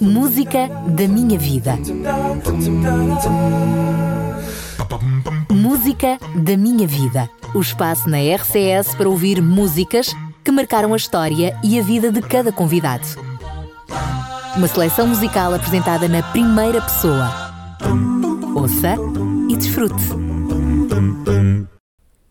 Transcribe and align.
Música 0.00 0.68
da 0.88 1.06
minha 1.06 1.38
vida. 1.38 1.78
Música 5.50 6.18
da 6.34 6.56
minha 6.56 6.86
vida. 6.86 7.30
O 7.54 7.60
espaço 7.60 8.08
na 8.08 8.18
RCS 8.18 8.96
para 8.96 9.08
ouvir 9.08 9.40
músicas 9.40 10.12
que 10.42 10.50
marcaram 10.50 10.92
a 10.92 10.96
história 10.96 11.56
e 11.62 11.78
a 11.78 11.82
vida 11.82 12.10
de 12.10 12.20
cada 12.20 12.50
convidado. 12.50 13.06
Uma 14.56 14.66
seleção 14.66 15.06
musical 15.06 15.54
apresentada 15.54 16.08
na 16.08 16.22
primeira 16.24 16.80
pessoa. 16.82 17.30
Ouça 18.56 18.96
e 19.48 19.56
desfrute. 19.56 20.02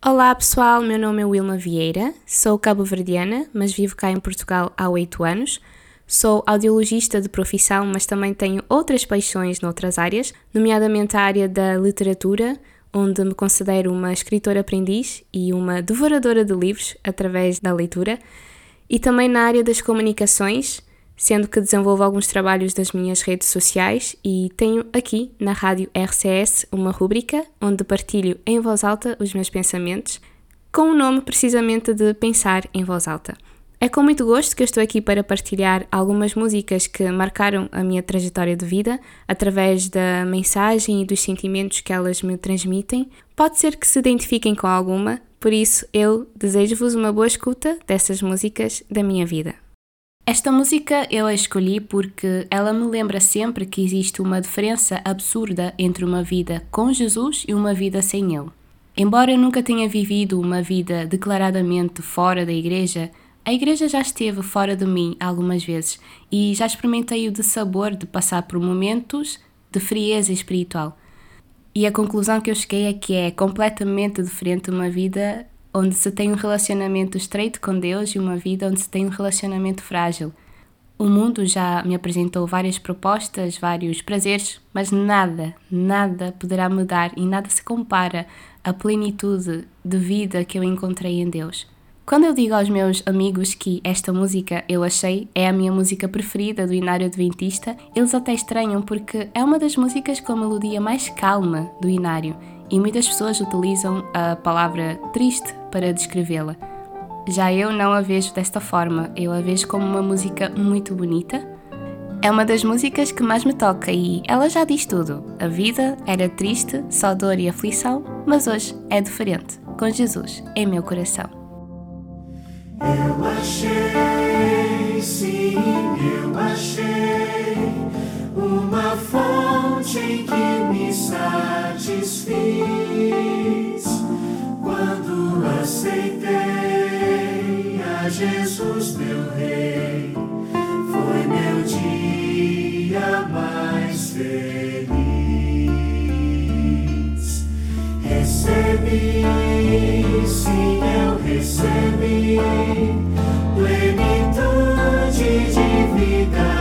Olá 0.05 0.35
pessoal, 0.35 0.81
meu 0.81 0.99
nome 0.99 1.21
é 1.21 1.25
Wilma 1.25 1.57
Vieira, 1.57 2.13
sou 2.27 2.59
cabo-verdiana, 2.59 3.47
mas 3.53 3.73
vivo 3.73 3.95
cá 3.95 4.11
em 4.11 4.19
Portugal 4.19 4.73
há 4.77 4.89
oito 4.89 5.23
anos. 5.23 5.61
Sou 6.07 6.43
audiologista 6.45 7.19
de 7.19 7.27
profissão, 7.27 7.85
mas 7.87 8.05
também 8.05 8.31
tenho 8.31 8.63
outras 8.69 9.03
paixões 9.03 9.59
noutras 9.59 9.97
áreas, 9.97 10.33
nomeadamente 10.53 11.17
a 11.17 11.21
área 11.21 11.49
da 11.49 11.75
literatura, 11.77 12.59
onde 12.93 13.23
me 13.25 13.33
considero 13.33 13.91
uma 13.91 14.13
escritora 14.13 14.59
aprendiz 14.59 15.23
e 15.33 15.51
uma 15.51 15.81
devoradora 15.81 16.45
de 16.45 16.53
livros 16.53 16.95
através 17.03 17.59
da 17.59 17.73
leitura, 17.73 18.19
e 18.87 18.99
também 18.99 19.27
na 19.27 19.41
área 19.41 19.63
das 19.63 19.81
comunicações, 19.81 20.79
sendo 21.17 21.47
que 21.47 21.59
desenvolvo 21.59 22.03
alguns 22.03 22.27
trabalhos 22.27 22.75
das 22.75 22.91
minhas 22.91 23.21
redes 23.21 23.47
sociais 23.47 24.15
e 24.23 24.51
tenho 24.55 24.85
aqui 24.93 25.31
na 25.39 25.53
rádio 25.53 25.89
RCS 25.95 26.67
uma 26.71 26.91
rúbrica 26.91 27.43
onde 27.59 27.83
partilho 27.83 28.39
em 28.45 28.59
voz 28.59 28.83
alta 28.83 29.17
os 29.19 29.33
meus 29.33 29.49
pensamentos, 29.49 30.21
com 30.71 30.91
o 30.91 30.95
nome 30.95 31.21
precisamente 31.21 31.95
de 31.95 32.13
Pensar 32.13 32.65
em 32.73 32.83
Voz 32.83 33.07
Alta. 33.07 33.35
É 33.85 33.87
com 33.87 34.01
muito 34.01 34.25
gosto 34.25 34.55
que 34.55 34.63
eu 34.63 34.65
estou 34.65 34.81
aqui 34.81 34.99
para 34.99 35.23
partilhar 35.23 35.85
algumas 35.91 36.33
músicas 36.33 36.87
que 36.87 37.07
marcaram 37.11 37.69
a 37.71 37.83
minha 37.83 38.01
trajetória 38.01 38.57
de 38.57 38.65
vida 38.65 38.99
através 39.27 39.87
da 39.89 40.25
mensagem 40.25 41.03
e 41.03 41.05
dos 41.05 41.19
sentimentos 41.19 41.81
que 41.81 41.93
elas 41.93 42.23
me 42.23 42.35
transmitem. 42.35 43.07
Pode 43.35 43.59
ser 43.59 43.75
que 43.75 43.85
se 43.85 43.99
identifiquem 43.99 44.55
com 44.55 44.65
alguma, 44.65 45.21
por 45.39 45.53
isso 45.53 45.85
eu 45.93 46.27
desejo-vos 46.35 46.95
uma 46.95 47.13
boa 47.13 47.27
escuta 47.27 47.77
dessas 47.85 48.23
músicas 48.23 48.81
da 48.89 49.03
minha 49.03 49.23
vida. 49.23 49.53
Esta 50.25 50.51
música 50.51 51.07
eu 51.11 51.27
a 51.27 51.33
escolhi 51.35 51.79
porque 51.79 52.47
ela 52.49 52.73
me 52.73 52.87
lembra 52.87 53.19
sempre 53.19 53.67
que 53.67 53.85
existe 53.85 54.19
uma 54.19 54.41
diferença 54.41 54.99
absurda 55.05 55.75
entre 55.77 56.03
uma 56.03 56.23
vida 56.23 56.65
com 56.71 56.91
Jesus 56.91 57.45
e 57.47 57.53
uma 57.53 57.71
vida 57.71 58.01
sem 58.01 58.35
Ele. 58.35 58.49
Embora 58.97 59.31
eu 59.31 59.37
nunca 59.37 59.61
tenha 59.61 59.87
vivido 59.87 60.39
uma 60.39 60.61
vida 60.61 61.05
declaradamente 61.05 62.01
fora 62.01 62.45
da 62.45 62.53
igreja, 62.53 63.11
a 63.45 63.53
igreja 63.53 63.87
já 63.87 64.01
esteve 64.01 64.41
fora 64.41 64.75
de 64.75 64.87
mim 64.87 65.15
algumas 65.19 65.63
vezes 65.63 65.99
e 66.31 66.55
já 66.55 66.65
experimentei 66.65 67.27
o 67.27 67.31
de 67.31 67.43
sabor 67.43 67.95
de 67.95 68.07
passar 68.07 68.41
por 68.41 68.59
momentos 68.59 69.39
de 69.71 69.79
frieza 69.79 70.33
espiritual. 70.33 70.97
E 71.73 71.85
a 71.85 71.91
conclusão 71.91 72.41
que 72.41 72.49
eu 72.49 72.55
cheguei 72.55 72.87
é 72.87 72.93
que 72.93 73.13
é 73.13 73.29
completamente 73.29 74.23
diferente 74.23 74.71
uma 74.71 74.89
vida 74.89 75.45
onde 75.71 75.93
se 75.93 76.09
tem 76.11 76.31
um 76.31 76.35
relacionamento 76.35 77.17
estreito 77.17 77.61
com 77.61 77.79
Deus 77.79 78.15
e 78.15 78.19
uma 78.19 78.35
vida 78.35 78.67
onde 78.67 78.79
se 78.79 78.89
tem 78.89 79.05
um 79.05 79.09
relacionamento 79.09 79.83
frágil. 79.83 80.33
O 80.97 81.05
mundo 81.05 81.45
já 81.45 81.83
me 81.83 81.93
apresentou 81.93 82.47
várias 82.47 82.79
propostas, 82.79 83.57
vários 83.57 84.01
prazeres, 84.01 84.59
mas 84.73 84.89
nada, 84.89 85.53
nada 85.69 86.33
poderá 86.39 86.67
mudar 86.67 87.11
e 87.15 87.25
nada 87.25 87.49
se 87.49 87.61
compara 87.61 88.25
à 88.63 88.73
plenitude 88.73 89.67
de 89.83 89.97
vida 89.97 90.43
que 90.45 90.57
eu 90.57 90.63
encontrei 90.63 91.19
em 91.19 91.29
Deus. 91.29 91.74
Quando 92.05 92.25
eu 92.25 92.35
digo 92.35 92.53
aos 92.53 92.69
meus 92.69 93.01
amigos 93.07 93.55
que 93.55 93.81
esta 93.83 94.13
música 94.13 94.63
eu 94.69 94.83
achei 94.83 95.27
é 95.33 95.47
a 95.47 95.53
minha 95.53 95.71
música 95.71 96.07
preferida 96.07 96.67
do 96.67 96.73
Inário 96.73 97.07
Adventista, 97.07 97.75
eles 97.95 98.13
até 98.13 98.31
estranham 98.31 98.79
porque 98.79 99.27
é 99.33 99.43
uma 99.43 99.57
das 99.57 99.75
músicas 99.75 100.19
com 100.19 100.33
a 100.33 100.35
melodia 100.35 100.79
mais 100.79 101.09
calma 101.09 101.71
do 101.81 101.89
Inário 101.89 102.37
e 102.69 102.79
muitas 102.79 103.07
pessoas 103.07 103.41
utilizam 103.41 104.05
a 104.13 104.35
palavra 104.35 104.99
triste 105.13 105.51
para 105.71 105.91
descrevê-la. 105.91 106.55
Já 107.27 107.51
eu 107.51 107.73
não 107.73 107.91
a 107.91 108.01
vejo 108.01 108.35
desta 108.35 108.59
forma, 108.59 109.11
eu 109.15 109.31
a 109.31 109.41
vejo 109.41 109.67
como 109.67 109.83
uma 109.83 110.03
música 110.03 110.51
muito 110.55 110.93
bonita. 110.93 111.43
É 112.21 112.29
uma 112.29 112.45
das 112.45 112.63
músicas 112.63 113.11
que 113.11 113.23
mais 113.23 113.43
me 113.43 113.53
toca 113.53 113.91
e 113.91 114.21
ela 114.27 114.47
já 114.47 114.63
diz 114.63 114.85
tudo. 114.85 115.23
A 115.39 115.47
vida 115.47 115.97
era 116.05 116.29
triste, 116.29 116.83
só 116.87 117.15
dor 117.15 117.39
e 117.39 117.49
aflição, 117.49 118.03
mas 118.27 118.45
hoje 118.45 118.75
é 118.91 119.01
diferente, 119.01 119.59
com 119.79 119.89
Jesus 119.89 120.43
em 120.55 120.67
meu 120.67 120.83
coração. 120.83 121.44
Eu 122.79 123.25
achei, 123.25 125.01
sim, 125.01 125.55
eu 125.55 126.37
achei 126.37 127.55
uma 128.35 128.97
fonte 128.97 129.97
em 129.99 130.25
que 130.25 130.63
me 130.71 130.93
satisfiz 130.93 132.25
quando 134.61 135.45
aceitei 135.61 136.35
a 137.81 138.09
Jesus, 138.09 138.97
meu 138.97 139.29
Rei. 139.37 140.13
Foi 140.91 141.23
meu 141.27 141.63
dia 141.63 143.25
mais 143.31 144.09
feliz. 144.09 144.85
Recebi, 148.03 149.23
sim, 150.27 150.79
eu 150.83 151.14
recebi 151.35 152.39
plenitude 153.55 155.29
de 155.53 155.69
vida 155.95 156.54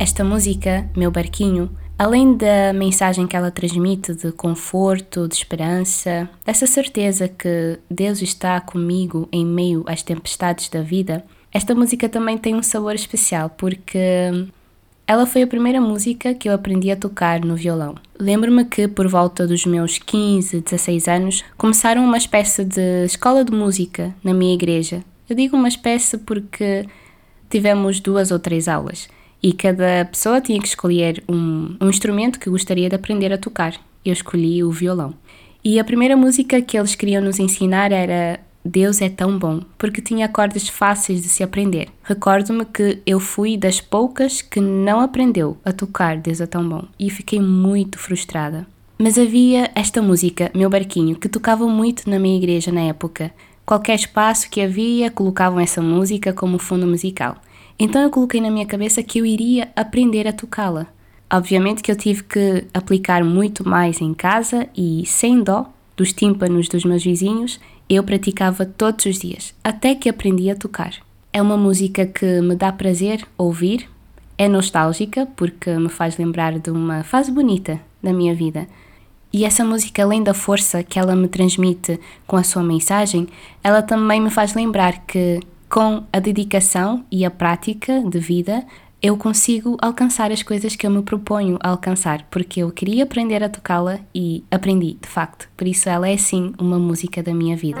Esta 0.00 0.22
música, 0.22 0.88
Meu 0.96 1.10
Barquinho, 1.10 1.68
além 1.98 2.36
da 2.36 2.72
mensagem 2.72 3.26
que 3.26 3.34
ela 3.34 3.50
transmite 3.50 4.14
de 4.14 4.30
conforto, 4.30 5.26
de 5.26 5.34
esperança, 5.34 6.30
dessa 6.46 6.68
certeza 6.68 7.26
que 7.26 7.80
Deus 7.90 8.22
está 8.22 8.60
comigo 8.60 9.28
em 9.32 9.44
meio 9.44 9.82
às 9.88 10.00
tempestades 10.00 10.68
da 10.68 10.82
vida, 10.82 11.24
esta 11.52 11.74
música 11.74 12.08
também 12.08 12.38
tem 12.38 12.54
um 12.54 12.62
sabor 12.62 12.94
especial 12.94 13.50
porque 13.50 13.98
ela 15.04 15.26
foi 15.26 15.42
a 15.42 15.48
primeira 15.48 15.80
música 15.80 16.32
que 16.32 16.48
eu 16.48 16.52
aprendi 16.52 16.92
a 16.92 16.96
tocar 16.96 17.40
no 17.40 17.56
violão. 17.56 17.96
Lembro-me 18.20 18.64
que 18.66 18.86
por 18.86 19.08
volta 19.08 19.48
dos 19.48 19.66
meus 19.66 19.98
15, 19.98 20.60
16 20.60 21.08
anos 21.08 21.44
começaram 21.56 22.04
uma 22.04 22.18
espécie 22.18 22.64
de 22.64 23.04
escola 23.04 23.44
de 23.44 23.50
música 23.50 24.14
na 24.22 24.32
minha 24.32 24.54
igreja. 24.54 25.02
Eu 25.28 25.34
digo 25.34 25.56
uma 25.56 25.66
espécie 25.66 26.18
porque 26.18 26.86
tivemos 27.50 27.98
duas 27.98 28.30
ou 28.30 28.38
três 28.38 28.68
aulas 28.68 29.08
e 29.42 29.52
cada 29.52 30.04
pessoa 30.04 30.40
tinha 30.40 30.60
que 30.60 30.68
escolher 30.68 31.22
um, 31.28 31.76
um 31.80 31.88
instrumento 31.88 32.38
que 32.38 32.50
gostaria 32.50 32.88
de 32.88 32.96
aprender 32.96 33.32
a 33.32 33.38
tocar. 33.38 33.74
Eu 34.04 34.12
escolhi 34.12 34.62
o 34.64 34.70
violão. 34.70 35.14
E 35.64 35.78
a 35.78 35.84
primeira 35.84 36.16
música 36.16 36.60
que 36.62 36.78
eles 36.78 36.94
queriam 36.94 37.22
nos 37.22 37.38
ensinar 37.38 37.92
era 37.92 38.40
Deus 38.64 39.00
é 39.00 39.08
tão 39.08 39.38
bom, 39.38 39.60
porque 39.76 40.02
tinha 40.02 40.26
acordes 40.26 40.68
fáceis 40.68 41.22
de 41.22 41.28
se 41.28 41.42
aprender. 41.42 41.88
Recordo-me 42.02 42.64
que 42.64 43.00
eu 43.06 43.18
fui 43.18 43.56
das 43.56 43.80
poucas 43.80 44.42
que 44.42 44.60
não 44.60 45.00
aprendeu 45.00 45.56
a 45.64 45.72
tocar 45.72 46.16
Deus 46.18 46.40
é 46.40 46.46
tão 46.46 46.68
bom 46.68 46.84
e 46.98 47.10
fiquei 47.10 47.40
muito 47.40 47.98
frustrada. 47.98 48.66
Mas 48.98 49.16
havia 49.16 49.70
esta 49.74 50.02
música, 50.02 50.50
Meu 50.54 50.68
Barquinho, 50.68 51.16
que 51.16 51.28
tocava 51.28 51.66
muito 51.68 52.10
na 52.10 52.18
minha 52.18 52.36
igreja 52.36 52.72
na 52.72 52.80
época. 52.80 53.32
Qualquer 53.64 53.94
espaço 53.94 54.50
que 54.50 54.60
havia, 54.60 55.10
colocavam 55.10 55.60
essa 55.60 55.80
música 55.80 56.32
como 56.32 56.58
fundo 56.58 56.86
musical. 56.86 57.36
Então 57.78 58.02
eu 58.02 58.10
coloquei 58.10 58.40
na 58.40 58.50
minha 58.50 58.66
cabeça 58.66 59.02
que 59.02 59.20
eu 59.20 59.26
iria 59.26 59.68
aprender 59.76 60.26
a 60.26 60.32
tocá-la. 60.32 60.86
Obviamente 61.32 61.82
que 61.82 61.92
eu 61.92 61.96
tive 61.96 62.24
que 62.24 62.66
aplicar 62.74 63.22
muito 63.22 63.68
mais 63.68 64.00
em 64.00 64.12
casa 64.14 64.66
e, 64.76 65.04
sem 65.06 65.42
dó 65.42 65.66
dos 65.96 66.12
tímpanos 66.12 66.68
dos 66.68 66.84
meus 66.84 67.04
vizinhos, 67.04 67.60
eu 67.88 68.02
praticava 68.02 68.66
todos 68.66 69.06
os 69.06 69.18
dias, 69.18 69.54
até 69.62 69.94
que 69.94 70.08
aprendi 70.08 70.50
a 70.50 70.56
tocar. 70.56 70.94
É 71.32 71.40
uma 71.40 71.56
música 71.56 72.06
que 72.06 72.40
me 72.40 72.56
dá 72.56 72.72
prazer 72.72 73.26
ouvir, 73.36 73.88
é 74.36 74.48
nostálgica 74.48 75.26
porque 75.36 75.70
me 75.70 75.88
faz 75.88 76.16
lembrar 76.16 76.58
de 76.58 76.70
uma 76.70 77.04
fase 77.04 77.30
bonita 77.30 77.80
da 78.02 78.12
minha 78.12 78.34
vida. 78.34 78.66
E 79.32 79.44
essa 79.44 79.64
música, 79.64 80.02
além 80.02 80.22
da 80.22 80.32
força 80.32 80.82
que 80.82 80.98
ela 80.98 81.14
me 81.14 81.28
transmite 81.28 82.00
com 82.26 82.36
a 82.36 82.42
sua 82.42 82.62
mensagem, 82.62 83.28
ela 83.62 83.82
também 83.82 84.20
me 84.20 84.30
faz 84.30 84.54
lembrar 84.54 85.04
que 85.06 85.40
com 85.68 86.04
a 86.12 86.18
dedicação 86.18 87.04
e 87.10 87.24
a 87.24 87.30
prática 87.30 88.02
de 88.02 88.18
vida, 88.18 88.64
eu 89.00 89.16
consigo 89.16 89.76
alcançar 89.80 90.32
as 90.32 90.42
coisas 90.42 90.74
que 90.74 90.86
eu 90.86 90.90
me 90.90 91.02
proponho 91.02 91.58
a 91.62 91.70
alcançar, 91.70 92.26
porque 92.30 92.60
eu 92.60 92.70
queria 92.70 93.04
aprender 93.04 93.42
a 93.44 93.48
tocá-la 93.48 94.00
e 94.14 94.42
aprendi, 94.50 94.98
de 95.00 95.08
facto. 95.08 95.48
Por 95.56 95.68
isso, 95.68 95.88
ela 95.88 96.08
é 96.08 96.16
sim 96.16 96.52
uma 96.58 96.78
música 96.78 97.22
da 97.22 97.32
minha 97.32 97.56
vida. 97.56 97.80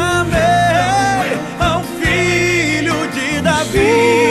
de 3.71 4.30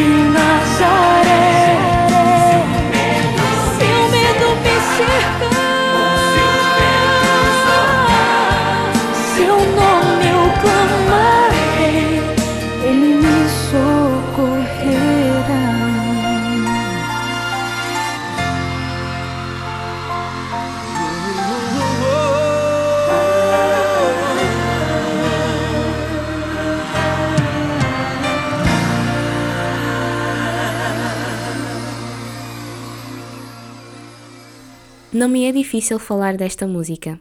Jesus 0.00 0.08
de 0.08 0.32
Nazaré. 0.32 1.19
Não 35.20 35.28
me 35.28 35.44
é 35.44 35.52
difícil 35.52 35.98
falar 35.98 36.34
desta 36.34 36.66
música. 36.66 37.20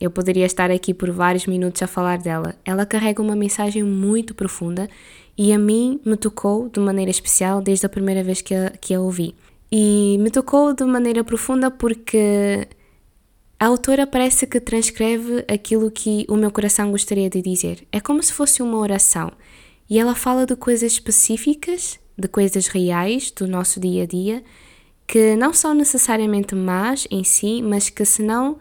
Eu 0.00 0.10
poderia 0.10 0.44
estar 0.44 0.68
aqui 0.68 0.92
por 0.92 1.12
vários 1.12 1.46
minutos 1.46 1.80
a 1.80 1.86
falar 1.86 2.18
dela. 2.18 2.56
Ela 2.64 2.84
carrega 2.84 3.22
uma 3.22 3.36
mensagem 3.36 3.84
muito 3.84 4.34
profunda 4.34 4.90
e 5.38 5.52
a 5.52 5.56
mim 5.56 6.00
me 6.04 6.16
tocou 6.16 6.68
de 6.68 6.80
maneira 6.80 7.08
especial 7.08 7.62
desde 7.62 7.86
a 7.86 7.88
primeira 7.88 8.24
vez 8.24 8.42
que 8.42 8.52
a, 8.52 8.70
que 8.70 8.92
a 8.92 9.00
ouvi. 9.00 9.32
E 9.70 10.18
me 10.18 10.28
tocou 10.28 10.74
de 10.74 10.84
maneira 10.84 11.22
profunda 11.22 11.70
porque 11.70 12.66
a 13.60 13.66
autora 13.66 14.08
parece 14.08 14.44
que 14.48 14.58
transcreve 14.58 15.44
aquilo 15.46 15.88
que 15.88 16.26
o 16.28 16.34
meu 16.34 16.50
coração 16.50 16.90
gostaria 16.90 17.30
de 17.30 17.40
dizer. 17.40 17.86
É 17.92 18.00
como 18.00 18.20
se 18.24 18.32
fosse 18.32 18.60
uma 18.60 18.78
oração. 18.78 19.30
E 19.88 20.00
ela 20.00 20.16
fala 20.16 20.46
de 20.46 20.56
coisas 20.56 20.94
específicas, 20.94 22.00
de 22.18 22.26
coisas 22.26 22.66
reais 22.66 23.30
do 23.30 23.46
nosso 23.46 23.78
dia 23.78 24.02
a 24.02 24.06
dia, 24.06 24.42
que 25.06 25.36
não 25.36 25.52
são 25.52 25.72
necessariamente 25.74 26.54
más 26.54 27.06
em 27.10 27.22
si, 27.22 27.62
mas 27.62 27.88
que 27.88 28.04
se 28.04 28.22
não 28.22 28.58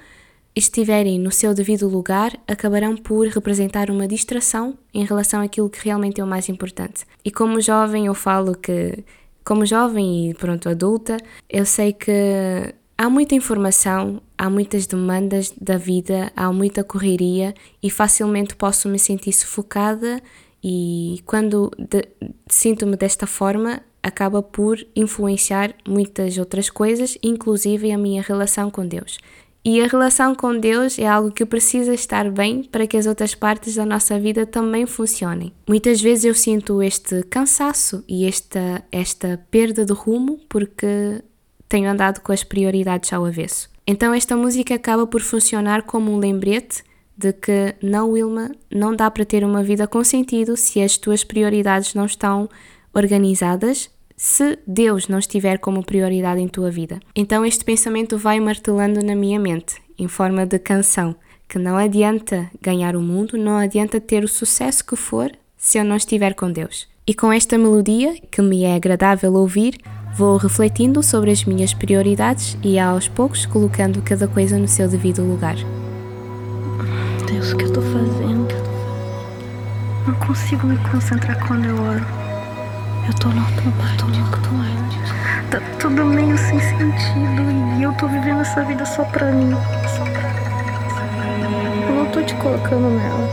estiverem 0.55 1.19
no 1.19 1.31
seu 1.31 1.53
devido 1.53 1.87
lugar, 1.89 2.37
acabarão 2.47 2.95
por 2.95 3.27
representar 3.27 3.89
uma 3.89 4.07
distração 4.07 4.77
em 4.93 5.03
relação 5.03 5.41
àquilo 5.41 5.69
que 5.69 5.83
realmente 5.83 6.21
é 6.21 6.23
o 6.23 6.27
mais 6.27 6.47
importante. 6.47 7.05
E 7.25 7.31
como 7.31 7.59
jovem, 7.59 8.05
eu 8.05 8.13
falo 8.13 8.55
que, 8.55 9.03
como 9.43 9.65
jovem 9.65 10.29
e 10.29 10.33
pronto, 10.33 10.69
adulta, 10.69 11.17
eu 11.49 11.65
sei 11.65 11.91
que 11.91 12.73
há 12.97 13.09
muita 13.09 13.35
informação, 13.35 14.21
há 14.37 14.49
muitas 14.49 14.87
demandas 14.87 15.53
da 15.59 15.77
vida, 15.77 16.31
há 16.35 16.51
muita 16.53 16.83
correria 16.85 17.53
e 17.83 17.89
facilmente 17.89 18.55
posso 18.55 18.87
me 18.87 18.97
sentir 18.97 19.33
sufocada 19.33 20.21
e 20.63 21.21
quando 21.25 21.69
de- 21.77 22.07
sinto-me 22.49 22.95
desta 22.95 23.27
forma, 23.27 23.81
acaba 24.05 24.43
por 24.43 24.77
influenciar 24.95 25.74
muitas 25.88 26.38
outras 26.38 26.69
coisas, 26.69 27.17
inclusive 27.24 27.91
a 27.91 27.97
minha 27.97 28.21
relação 28.21 28.69
com 28.69 28.88
Deus. 28.88 29.17
E 29.63 29.81
a 29.81 29.88
relação 29.88 30.35
com 30.35 30.59
Deus 30.59 31.00
é 31.00 31.07
algo 31.07 31.31
que 31.31 31.43
precisa 31.43 31.91
estar 31.91 32.29
bem 32.29 32.62
para 32.62 32.85
que 32.85 32.97
as 32.97 33.07
outras 33.07 33.33
partes 33.33 33.74
da 33.74 33.83
nossa 33.83 34.19
vida 34.19 34.45
também 34.45 34.85
funcionem. 34.85 35.51
Muitas 35.67 36.00
vezes 36.00 36.24
eu 36.24 36.35
sinto 36.35 36.83
este 36.83 37.24
cansaço 37.24 38.03
e 38.07 38.27
esta, 38.27 38.83
esta 38.91 39.43
perda 39.50 39.83
de 39.83 39.93
rumo 39.93 40.39
porque 40.47 41.24
tenho 41.67 41.89
andado 41.89 42.19
com 42.19 42.31
as 42.31 42.43
prioridades 42.43 43.12
ao 43.12 43.25
avesso. 43.25 43.67
Então 43.88 44.13
esta 44.13 44.38
música 44.38 44.75
acaba 44.75 45.07
por 45.07 45.21
funcionar 45.21 45.81
como 45.81 46.12
um 46.12 46.19
lembrete 46.19 46.83
de 47.17 47.33
que 47.33 47.74
não, 47.81 48.12
Wilma, 48.12 48.51
não 48.69 48.95
dá 48.95 49.09
para 49.09 49.25
ter 49.25 49.43
uma 49.43 49.63
vida 49.63 49.88
com 49.88 50.03
sentido 50.03 50.55
se 50.55 50.79
as 50.79 50.95
tuas 50.95 51.24
prioridades 51.24 51.95
não 51.95 52.05
estão 52.05 52.47
organizadas, 52.93 53.89
se 54.17 54.57
Deus 54.65 55.07
não 55.07 55.19
estiver 55.19 55.57
como 55.60 55.84
prioridade 55.84 56.41
em 56.41 56.48
tua 56.48 56.72
vida. 56.72 57.00
Então 57.15 57.45
este 57.45 57.63
pensamento 57.65 58.17
vai 58.17 58.39
martelando 58.39 59.03
na 59.03 59.15
minha 59.15 59.39
mente, 59.39 59.75
em 59.98 60.07
forma 60.07 60.45
de 60.45 60.60
canção, 60.60 61.15
que 61.48 61.60
não 61.60 61.77
adianta 61.77 62.50
ganhar 62.62 62.95
o 62.95 63.01
mundo, 63.01 63.38
não 63.38 63.57
adianta 63.57 64.00
ter 64.00 64.24
o 64.24 64.27
sucesso 64.27 64.86
que 64.86 64.95
for 64.95 65.31
se 65.57 65.77
eu 65.77 65.84
não 65.84 65.95
estiver 65.95 66.34
com 66.34 66.51
Deus. 66.51 66.88
E 67.07 67.13
com 67.13 67.31
esta 67.31 67.57
melodia, 67.57 68.15
que 68.31 68.41
me 68.41 68.63
é 68.63 68.75
agradável 68.75 69.34
ouvir, 69.34 69.77
vou 70.15 70.38
refletindo 70.38 71.03
sobre 71.03 71.29
as 71.29 71.43
minhas 71.43 71.74
prioridades 71.74 72.57
e 72.63 72.79
aos 72.79 73.07
poucos 73.07 73.45
colocando 73.45 74.01
cada 74.01 74.27
coisa 74.27 74.57
no 74.57 74.67
seu 74.67 74.88
devido 74.88 75.24
lugar. 75.24 75.55
Deus, 77.27 77.51
o 77.51 77.57
que 77.57 77.65
eu 77.65 77.74
tô 77.74 77.81
fazendo? 77.81 78.48
Não 80.07 80.15
consigo 80.15 80.65
me 80.65 80.77
concentrar 80.89 81.48
quando 81.48 81.65
eu 81.65 81.75
oro. 81.81 82.25
Eu 83.07 83.13
tô 83.13 83.29
no 83.29 83.41
automático. 83.41 84.05
Tá 85.51 85.62
tudo 85.79 86.03
meio 86.05 86.38
sem 86.38 86.59
sentido 86.59 87.43
e 87.77 87.83
eu 87.83 87.93
tô 87.93 88.07
vivendo 88.07 88.41
essa 88.41 88.63
vida. 88.63 88.85
Só 88.85 89.03
pra 89.05 89.31
mim. 89.31 89.55
Eu 91.88 91.95
não 91.95 92.05
tô 92.07 92.21
te 92.21 92.33
colocando 92.35 92.89
nela. 92.89 93.29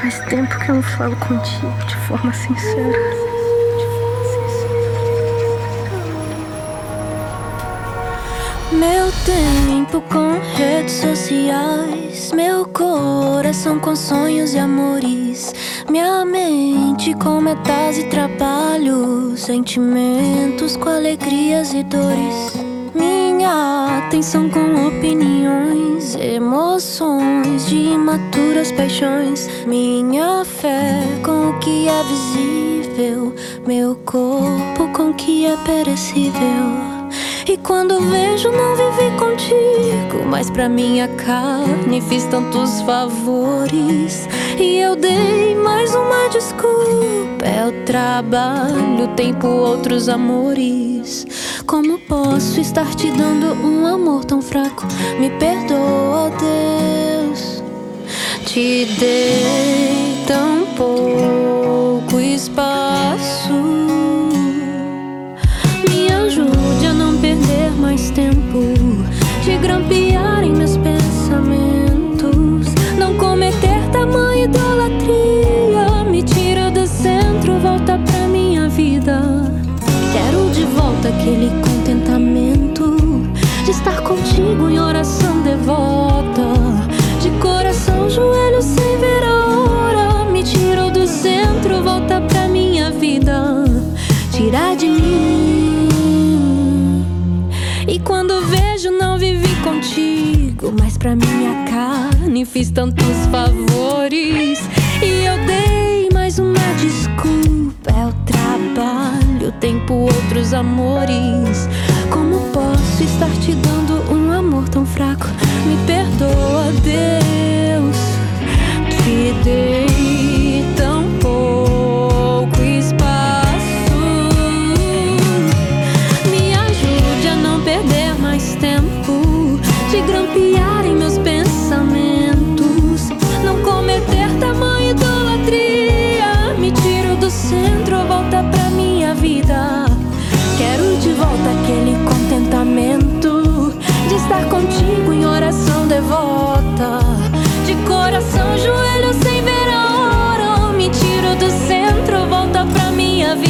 Faz 0.00 0.20
tempo 0.26 0.58
que 0.58 0.68
eu 0.68 0.76
não 0.76 0.82
falo 0.82 1.16
contigo 1.16 1.72
de 1.86 1.96
forma 2.06 2.32
sincera. 2.32 3.28
Meu 8.70 9.10
tempo 9.24 10.00
com 10.02 10.38
redes 10.56 10.94
sociais, 10.94 12.30
meu 12.32 12.66
coração 12.66 13.80
com 13.80 13.96
sonhos 13.96 14.52
e 14.52 14.58
amores, 14.58 15.52
minha 15.90 16.24
mente 16.24 17.14
com 17.14 17.40
metas 17.40 17.96
e 17.98 18.04
trabalhos, 18.04 19.40
sentimentos 19.40 20.76
com 20.76 20.90
alegrias 20.90 21.72
e 21.72 21.82
dores, 21.82 22.52
minha 22.94 23.98
atenção 23.98 24.50
com 24.50 24.86
opiniões, 24.86 26.14
emoções 26.16 27.66
de 27.66 27.76
imaturas 27.76 28.70
paixões, 28.72 29.48
minha 29.66 30.44
fé 30.44 31.02
com 31.24 31.50
o 31.50 31.58
que 31.58 31.88
é 31.88 32.02
visível, 32.04 33.34
meu 33.66 33.94
corpo 34.04 34.92
com 34.92 35.10
o 35.10 35.14
que 35.14 35.46
é 35.46 35.56
perecível. 35.58 36.97
E 37.48 37.56
quando 37.56 37.98
vejo, 37.98 38.50
não 38.52 38.76
vivi 38.76 39.16
contigo. 39.16 40.22
Mas 40.26 40.50
pra 40.50 40.68
minha 40.68 41.08
carne 41.08 41.98
fiz 42.02 42.24
tantos 42.24 42.82
favores. 42.82 44.28
E 44.58 44.76
eu 44.76 44.94
dei 44.94 45.54
mais 45.54 45.94
uma 45.94 46.28
desculpa. 46.28 47.46
É 47.46 47.66
o 47.66 47.72
trabalho, 47.86 49.08
tempo, 49.16 49.46
outros 49.46 50.10
amores. 50.10 51.26
Como 51.66 51.98
posso 52.00 52.60
estar 52.60 52.94
te 52.94 53.10
dando 53.12 53.54
um 53.66 53.86
amor 53.86 54.26
tão 54.26 54.42
fraco? 54.42 54.86
Me 55.18 55.30
perdoa, 55.30 56.30
Deus. 56.38 57.62
Te 58.44 58.84
dei 59.00 60.22
tão 60.26 60.66
pouco 60.76 62.20
espaço. 62.20 63.87
Mais 67.88 68.10
tempo 68.10 68.60
de 69.42 69.56
grampear 69.56 70.44
em 70.44 70.52
meus 70.52 70.76
pensamentos. 70.76 72.66
Não 72.98 73.14
cometer 73.14 73.80
tamanha 73.90 74.44
idolatria. 74.44 76.04
Me 76.10 76.22
tira 76.22 76.70
do 76.70 76.86
centro, 76.86 77.58
volta 77.60 77.98
pra 77.98 78.28
minha 78.28 78.68
vida. 78.68 79.22
Quero 80.12 80.50
de 80.50 80.64
volta 80.64 81.08
aquele 81.08 81.48
contentamento 81.62 82.94
de 83.64 83.70
estar 83.70 84.02
contigo 84.02 84.68
em 84.68 84.78
oração 84.78 85.40
devota. 85.40 86.67
Contigo. 99.98 100.72
mas 100.78 100.96
pra 100.96 101.16
minha 101.16 101.64
carne 101.64 102.44
fiz 102.44 102.70
tantos 102.70 103.26
favores. 103.30 104.60
E 105.02 105.24
eu 105.24 105.36
dei 105.46 106.08
mais 106.12 106.38
uma 106.38 106.58
desculpa. 106.78 107.90
É 107.90 108.06
o 108.06 108.12
trabalho, 108.24 109.52
tempo, 109.60 109.94
outros 109.94 110.54
amores. 110.54 111.68
Como 112.10 112.40
posso 112.52 113.02
estar 113.02 113.30
te 113.40 113.52
dando 113.54 114.12
um 114.12 114.32
amor 114.32 114.68
tão 114.68 114.86
fraco? 114.86 115.26
Me 115.66 115.76
perdoa, 115.86 116.72
Deus. 116.82 117.96
Te 119.02 119.32
dei 119.44 120.47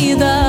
vida. 0.09 0.48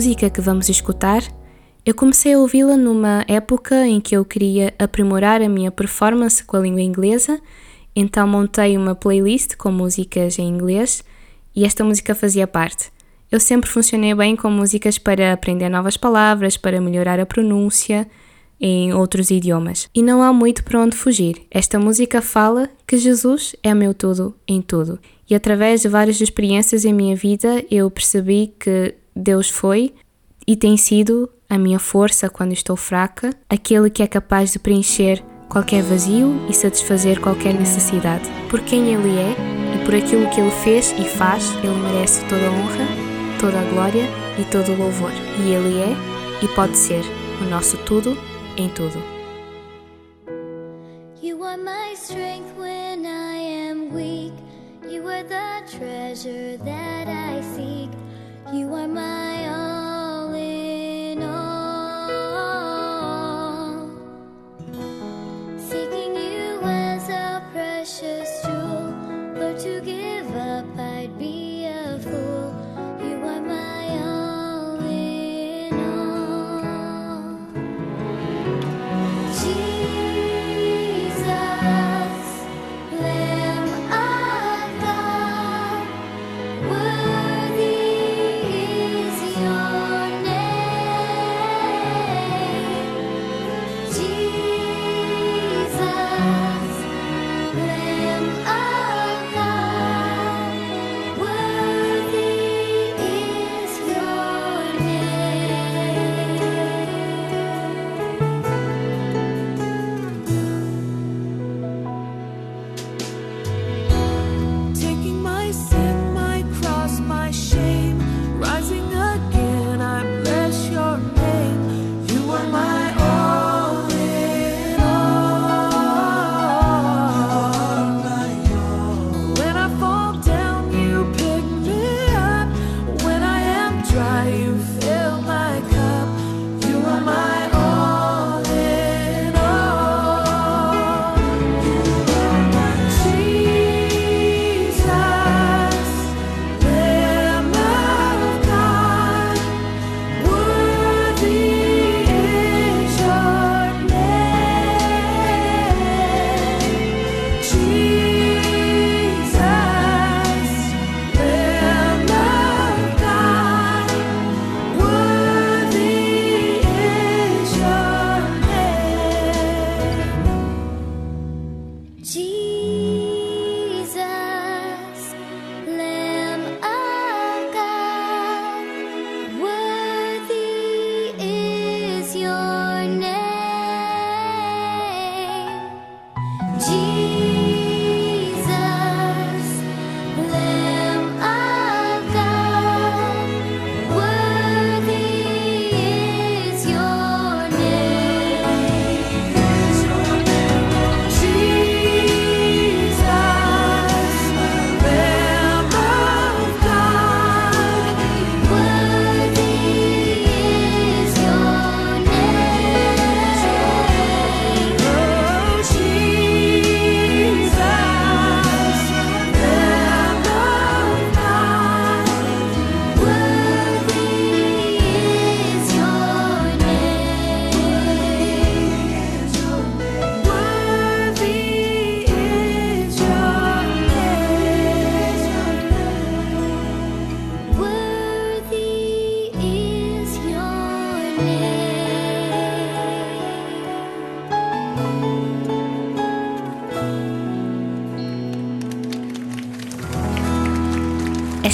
Música 0.00 0.30
que 0.30 0.40
vamos 0.40 0.70
escutar, 0.70 1.22
eu 1.84 1.94
comecei 1.94 2.32
a 2.32 2.38
ouvi-la 2.38 2.74
numa 2.74 3.22
época 3.28 3.86
em 3.86 4.00
que 4.00 4.16
eu 4.16 4.24
queria 4.24 4.72
aprimorar 4.78 5.42
a 5.42 5.48
minha 5.48 5.70
performance 5.70 6.42
com 6.42 6.56
a 6.56 6.60
língua 6.60 6.80
inglesa, 6.80 7.38
então 7.94 8.26
montei 8.26 8.78
uma 8.78 8.94
playlist 8.94 9.56
com 9.56 9.70
músicas 9.70 10.38
em 10.38 10.48
inglês 10.48 11.04
e 11.54 11.66
esta 11.66 11.84
música 11.84 12.14
fazia 12.14 12.46
parte. 12.46 12.90
Eu 13.30 13.38
sempre 13.38 13.68
funcionei 13.68 14.14
bem 14.14 14.36
com 14.36 14.50
músicas 14.50 14.96
para 14.96 15.34
aprender 15.34 15.68
novas 15.68 15.98
palavras, 15.98 16.56
para 16.56 16.80
melhorar 16.80 17.20
a 17.20 17.26
pronúncia 17.26 18.08
em 18.58 18.94
outros 18.94 19.30
idiomas. 19.30 19.86
E 19.94 20.00
não 20.00 20.22
há 20.22 20.32
muito 20.32 20.64
para 20.64 20.80
onde 20.80 20.96
fugir. 20.96 21.42
Esta 21.50 21.78
música 21.78 22.22
fala 22.22 22.70
que 22.86 22.96
Jesus 22.96 23.54
é 23.62 23.74
meu 23.74 23.92
tudo 23.92 24.34
em 24.48 24.62
tudo. 24.62 24.98
E 25.28 25.34
através 25.34 25.82
de 25.82 25.88
várias 25.88 26.22
experiências 26.22 26.86
em 26.86 26.94
minha 26.94 27.14
vida, 27.14 27.62
eu 27.70 27.90
percebi 27.90 28.54
que 28.58 28.94
Deus 29.14 29.48
foi 29.48 29.94
e 30.46 30.56
tem 30.56 30.76
sido 30.76 31.30
a 31.48 31.58
minha 31.58 31.78
força 31.78 32.30
quando 32.30 32.52
estou 32.52 32.76
fraca, 32.76 33.30
aquele 33.48 33.90
que 33.90 34.02
é 34.02 34.06
capaz 34.06 34.52
de 34.52 34.58
preencher 34.58 35.22
qualquer 35.48 35.82
vazio 35.82 36.46
e 36.48 36.54
satisfazer 36.54 37.20
qualquer 37.20 37.52
necessidade. 37.54 38.28
Por 38.48 38.60
quem 38.60 38.94
Ele 38.94 39.18
é 39.18 39.34
e 39.74 39.84
por 39.84 39.94
aquilo 39.94 40.30
que 40.30 40.40
Ele 40.40 40.50
fez 40.50 40.92
e 40.92 41.04
faz, 41.04 41.52
Ele 41.56 41.74
merece 41.74 42.24
toda 42.26 42.46
a 42.46 42.50
honra, 42.50 42.86
toda 43.40 43.60
a 43.60 43.64
glória 43.64 44.04
e 44.38 44.44
todo 44.44 44.72
o 44.72 44.76
louvor. 44.76 45.10
E 45.44 45.52
Ele 45.52 45.78
é 45.80 45.96
e 46.42 46.48
pode 46.48 46.76
ser 46.76 47.02
o 47.40 47.44
nosso 47.44 47.76
tudo 47.78 48.16
em 48.56 48.68
tudo. 48.68 49.02
You 51.22 51.44
are 51.44 51.60
my 51.60 51.94
strength 51.94 52.56
when 52.56 53.04
I 53.04 53.70
am 53.70 53.92
weak. 53.92 54.32
You 54.88 55.06
are 55.08 55.24
the 55.24 55.62
treasure 55.68 56.58
that 56.64 57.08
I 57.08 57.42
seek. 57.54 57.90
You 58.52 58.74
are 58.74 58.88
my 58.88 59.46
all 59.46 59.69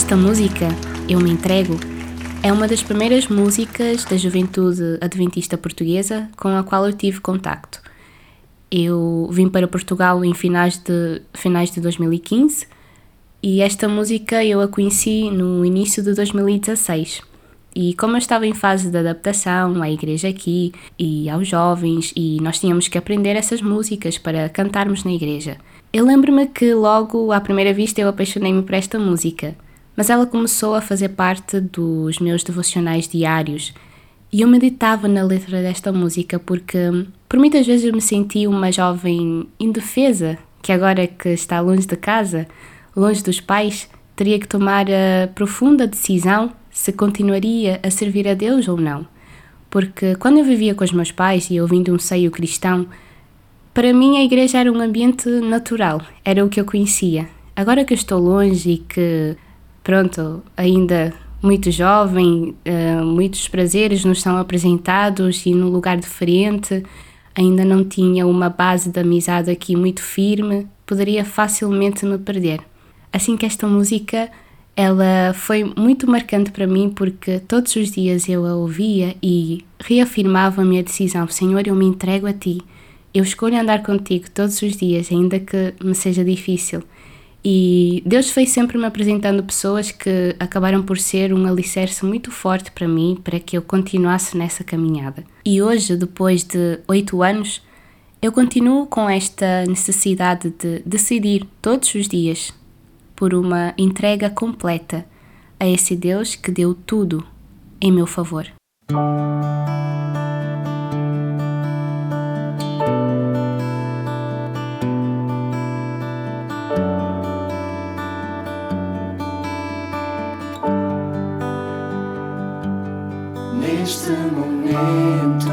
Esta 0.06 0.16
música, 0.16 0.68
Eu 1.08 1.18
Me 1.18 1.32
Entrego, 1.32 1.74
é 2.40 2.52
uma 2.52 2.68
das 2.68 2.80
primeiras 2.80 3.26
músicas 3.26 4.04
da 4.04 4.16
juventude 4.16 4.98
adventista 5.00 5.58
portuguesa 5.58 6.30
com 6.36 6.46
a 6.46 6.62
qual 6.62 6.86
eu 6.86 6.92
tive 6.92 7.20
contacto. 7.20 7.82
Eu 8.70 9.28
vim 9.32 9.48
para 9.48 9.66
Portugal 9.66 10.24
em 10.24 10.32
finais 10.32 10.78
de, 10.78 11.22
finais 11.34 11.72
de 11.72 11.80
2015 11.80 12.68
e 13.42 13.60
esta 13.60 13.88
música 13.88 14.44
eu 14.44 14.60
a 14.60 14.68
conheci 14.68 15.28
no 15.28 15.64
início 15.64 16.04
de 16.04 16.14
2016. 16.14 17.22
E 17.74 17.92
como 17.94 18.14
eu 18.14 18.18
estava 18.18 18.46
em 18.46 18.54
fase 18.54 18.88
de 18.88 18.98
adaptação 18.98 19.82
à 19.82 19.90
igreja 19.90 20.28
aqui 20.28 20.72
e 20.96 21.28
aos 21.28 21.48
jovens, 21.48 22.12
e 22.14 22.40
nós 22.40 22.60
tínhamos 22.60 22.86
que 22.86 22.96
aprender 22.96 23.34
essas 23.34 23.60
músicas 23.60 24.18
para 24.18 24.48
cantarmos 24.48 25.02
na 25.02 25.10
igreja. 25.10 25.56
Eu 25.92 26.06
lembro-me 26.06 26.46
que 26.46 26.72
logo 26.74 27.32
à 27.32 27.40
primeira 27.40 27.74
vista 27.74 28.00
eu 28.00 28.08
apaixonei-me 28.08 28.62
por 28.62 28.74
esta 28.74 29.00
música, 29.00 29.56
mas 29.96 30.10
ela 30.10 30.26
começou 30.26 30.74
a 30.74 30.80
fazer 30.80 31.10
parte 31.10 31.60
dos 31.60 32.18
meus 32.18 32.44
devocionais 32.44 33.08
diários 33.08 33.72
e 34.32 34.42
eu 34.42 34.48
meditava 34.48 35.08
na 35.08 35.22
letra 35.22 35.62
desta 35.62 35.92
música 35.92 36.38
porque 36.38 36.78
por 37.28 37.38
muitas 37.38 37.66
vezes 37.66 37.86
eu 37.86 37.92
me 37.92 38.00
senti 38.00 38.46
uma 38.46 38.70
jovem 38.70 39.48
indefesa 39.58 40.38
que 40.62 40.72
agora 40.72 41.06
que 41.06 41.28
está 41.28 41.60
longe 41.60 41.86
de 41.86 41.96
casa, 41.96 42.46
longe 42.94 43.22
dos 43.22 43.40
pais, 43.40 43.88
teria 44.16 44.38
que 44.38 44.48
tomar 44.48 44.86
a 44.90 45.28
profunda 45.28 45.86
decisão 45.86 46.52
se 46.70 46.92
continuaria 46.92 47.78
a 47.82 47.90
servir 47.90 48.26
a 48.26 48.34
Deus 48.34 48.66
ou 48.66 48.76
não. 48.76 49.06
Porque 49.70 50.16
quando 50.16 50.38
eu 50.38 50.44
vivia 50.44 50.74
com 50.74 50.84
os 50.84 50.92
meus 50.92 51.12
pais 51.12 51.48
e 51.50 51.54
de 51.82 51.90
um 51.90 51.98
seio 51.98 52.30
cristão, 52.30 52.86
para 53.72 53.92
mim 53.92 54.18
a 54.18 54.24
igreja 54.24 54.58
era 54.58 54.72
um 54.72 54.80
ambiente 54.80 55.28
natural, 55.28 56.02
era 56.24 56.44
o 56.44 56.48
que 56.48 56.60
eu 56.60 56.64
conhecia. 56.64 57.28
Agora 57.54 57.84
que 57.84 57.92
eu 57.92 57.96
estou 57.96 58.20
longe 58.20 58.70
e 58.72 58.78
que, 58.78 59.36
pronto, 59.86 60.42
ainda 60.56 61.14
muito 61.40 61.70
jovem, 61.70 62.56
uh, 62.66 63.04
muitos 63.04 63.46
prazeres 63.46 64.04
nos 64.04 64.20
são 64.20 64.36
apresentados 64.36 65.46
e 65.46 65.54
num 65.54 65.68
lugar 65.68 65.96
diferente, 65.96 66.82
ainda 67.32 67.64
não 67.64 67.84
tinha 67.84 68.26
uma 68.26 68.50
base 68.50 68.90
de 68.90 68.98
amizade 68.98 69.48
aqui 69.48 69.76
muito 69.76 70.02
firme, 70.02 70.66
poderia 70.84 71.24
facilmente 71.24 72.04
me 72.04 72.18
perder. 72.18 72.58
Assim 73.12 73.36
que 73.36 73.46
esta 73.46 73.68
música 73.68 74.28
ela 74.74 75.32
foi 75.34 75.62
muito 75.76 76.10
marcante 76.10 76.50
para 76.50 76.66
mim 76.66 76.90
porque 76.90 77.38
todos 77.38 77.76
os 77.76 77.92
dias 77.92 78.28
eu 78.28 78.44
a 78.44 78.56
ouvia 78.56 79.14
e 79.22 79.64
reafirmava 79.78 80.62
a 80.62 80.64
minha 80.64 80.82
decisão: 80.82 81.28
Senhor, 81.28 81.64
eu 81.64 81.76
me 81.76 81.86
entrego 81.86 82.26
a 82.26 82.32
ti. 82.32 82.60
Eu 83.14 83.22
escolho 83.22 83.56
andar 83.56 83.84
contigo 83.84 84.28
todos 84.34 84.60
os 84.62 84.76
dias, 84.76 85.12
ainda 85.12 85.38
que 85.38 85.74
me 85.80 85.94
seja 85.94 86.24
difícil. 86.24 86.82
E 87.48 88.02
Deus 88.04 88.28
foi 88.28 88.44
sempre 88.44 88.76
me 88.76 88.86
apresentando 88.86 89.40
pessoas 89.44 89.92
que 89.92 90.34
acabaram 90.40 90.82
por 90.82 90.98
ser 90.98 91.32
um 91.32 91.46
alicerce 91.46 92.04
muito 92.04 92.32
forte 92.32 92.72
para 92.72 92.88
mim, 92.88 93.16
para 93.22 93.38
que 93.38 93.56
eu 93.56 93.62
continuasse 93.62 94.36
nessa 94.36 94.64
caminhada. 94.64 95.22
E 95.44 95.62
hoje, 95.62 95.94
depois 95.94 96.42
de 96.42 96.80
oito 96.88 97.22
anos, 97.22 97.62
eu 98.20 98.32
continuo 98.32 98.84
com 98.86 99.08
esta 99.08 99.64
necessidade 99.64 100.50
de 100.58 100.82
decidir 100.84 101.46
todos 101.62 101.94
os 101.94 102.08
dias 102.08 102.52
por 103.14 103.32
uma 103.32 103.72
entrega 103.78 104.28
completa 104.28 105.06
a 105.60 105.68
esse 105.68 105.94
Deus 105.94 106.34
que 106.34 106.50
deu 106.50 106.74
tudo 106.74 107.24
em 107.80 107.92
meu 107.92 108.08
favor. 108.08 108.50
Neste 123.86 124.10
momento, 124.10 125.46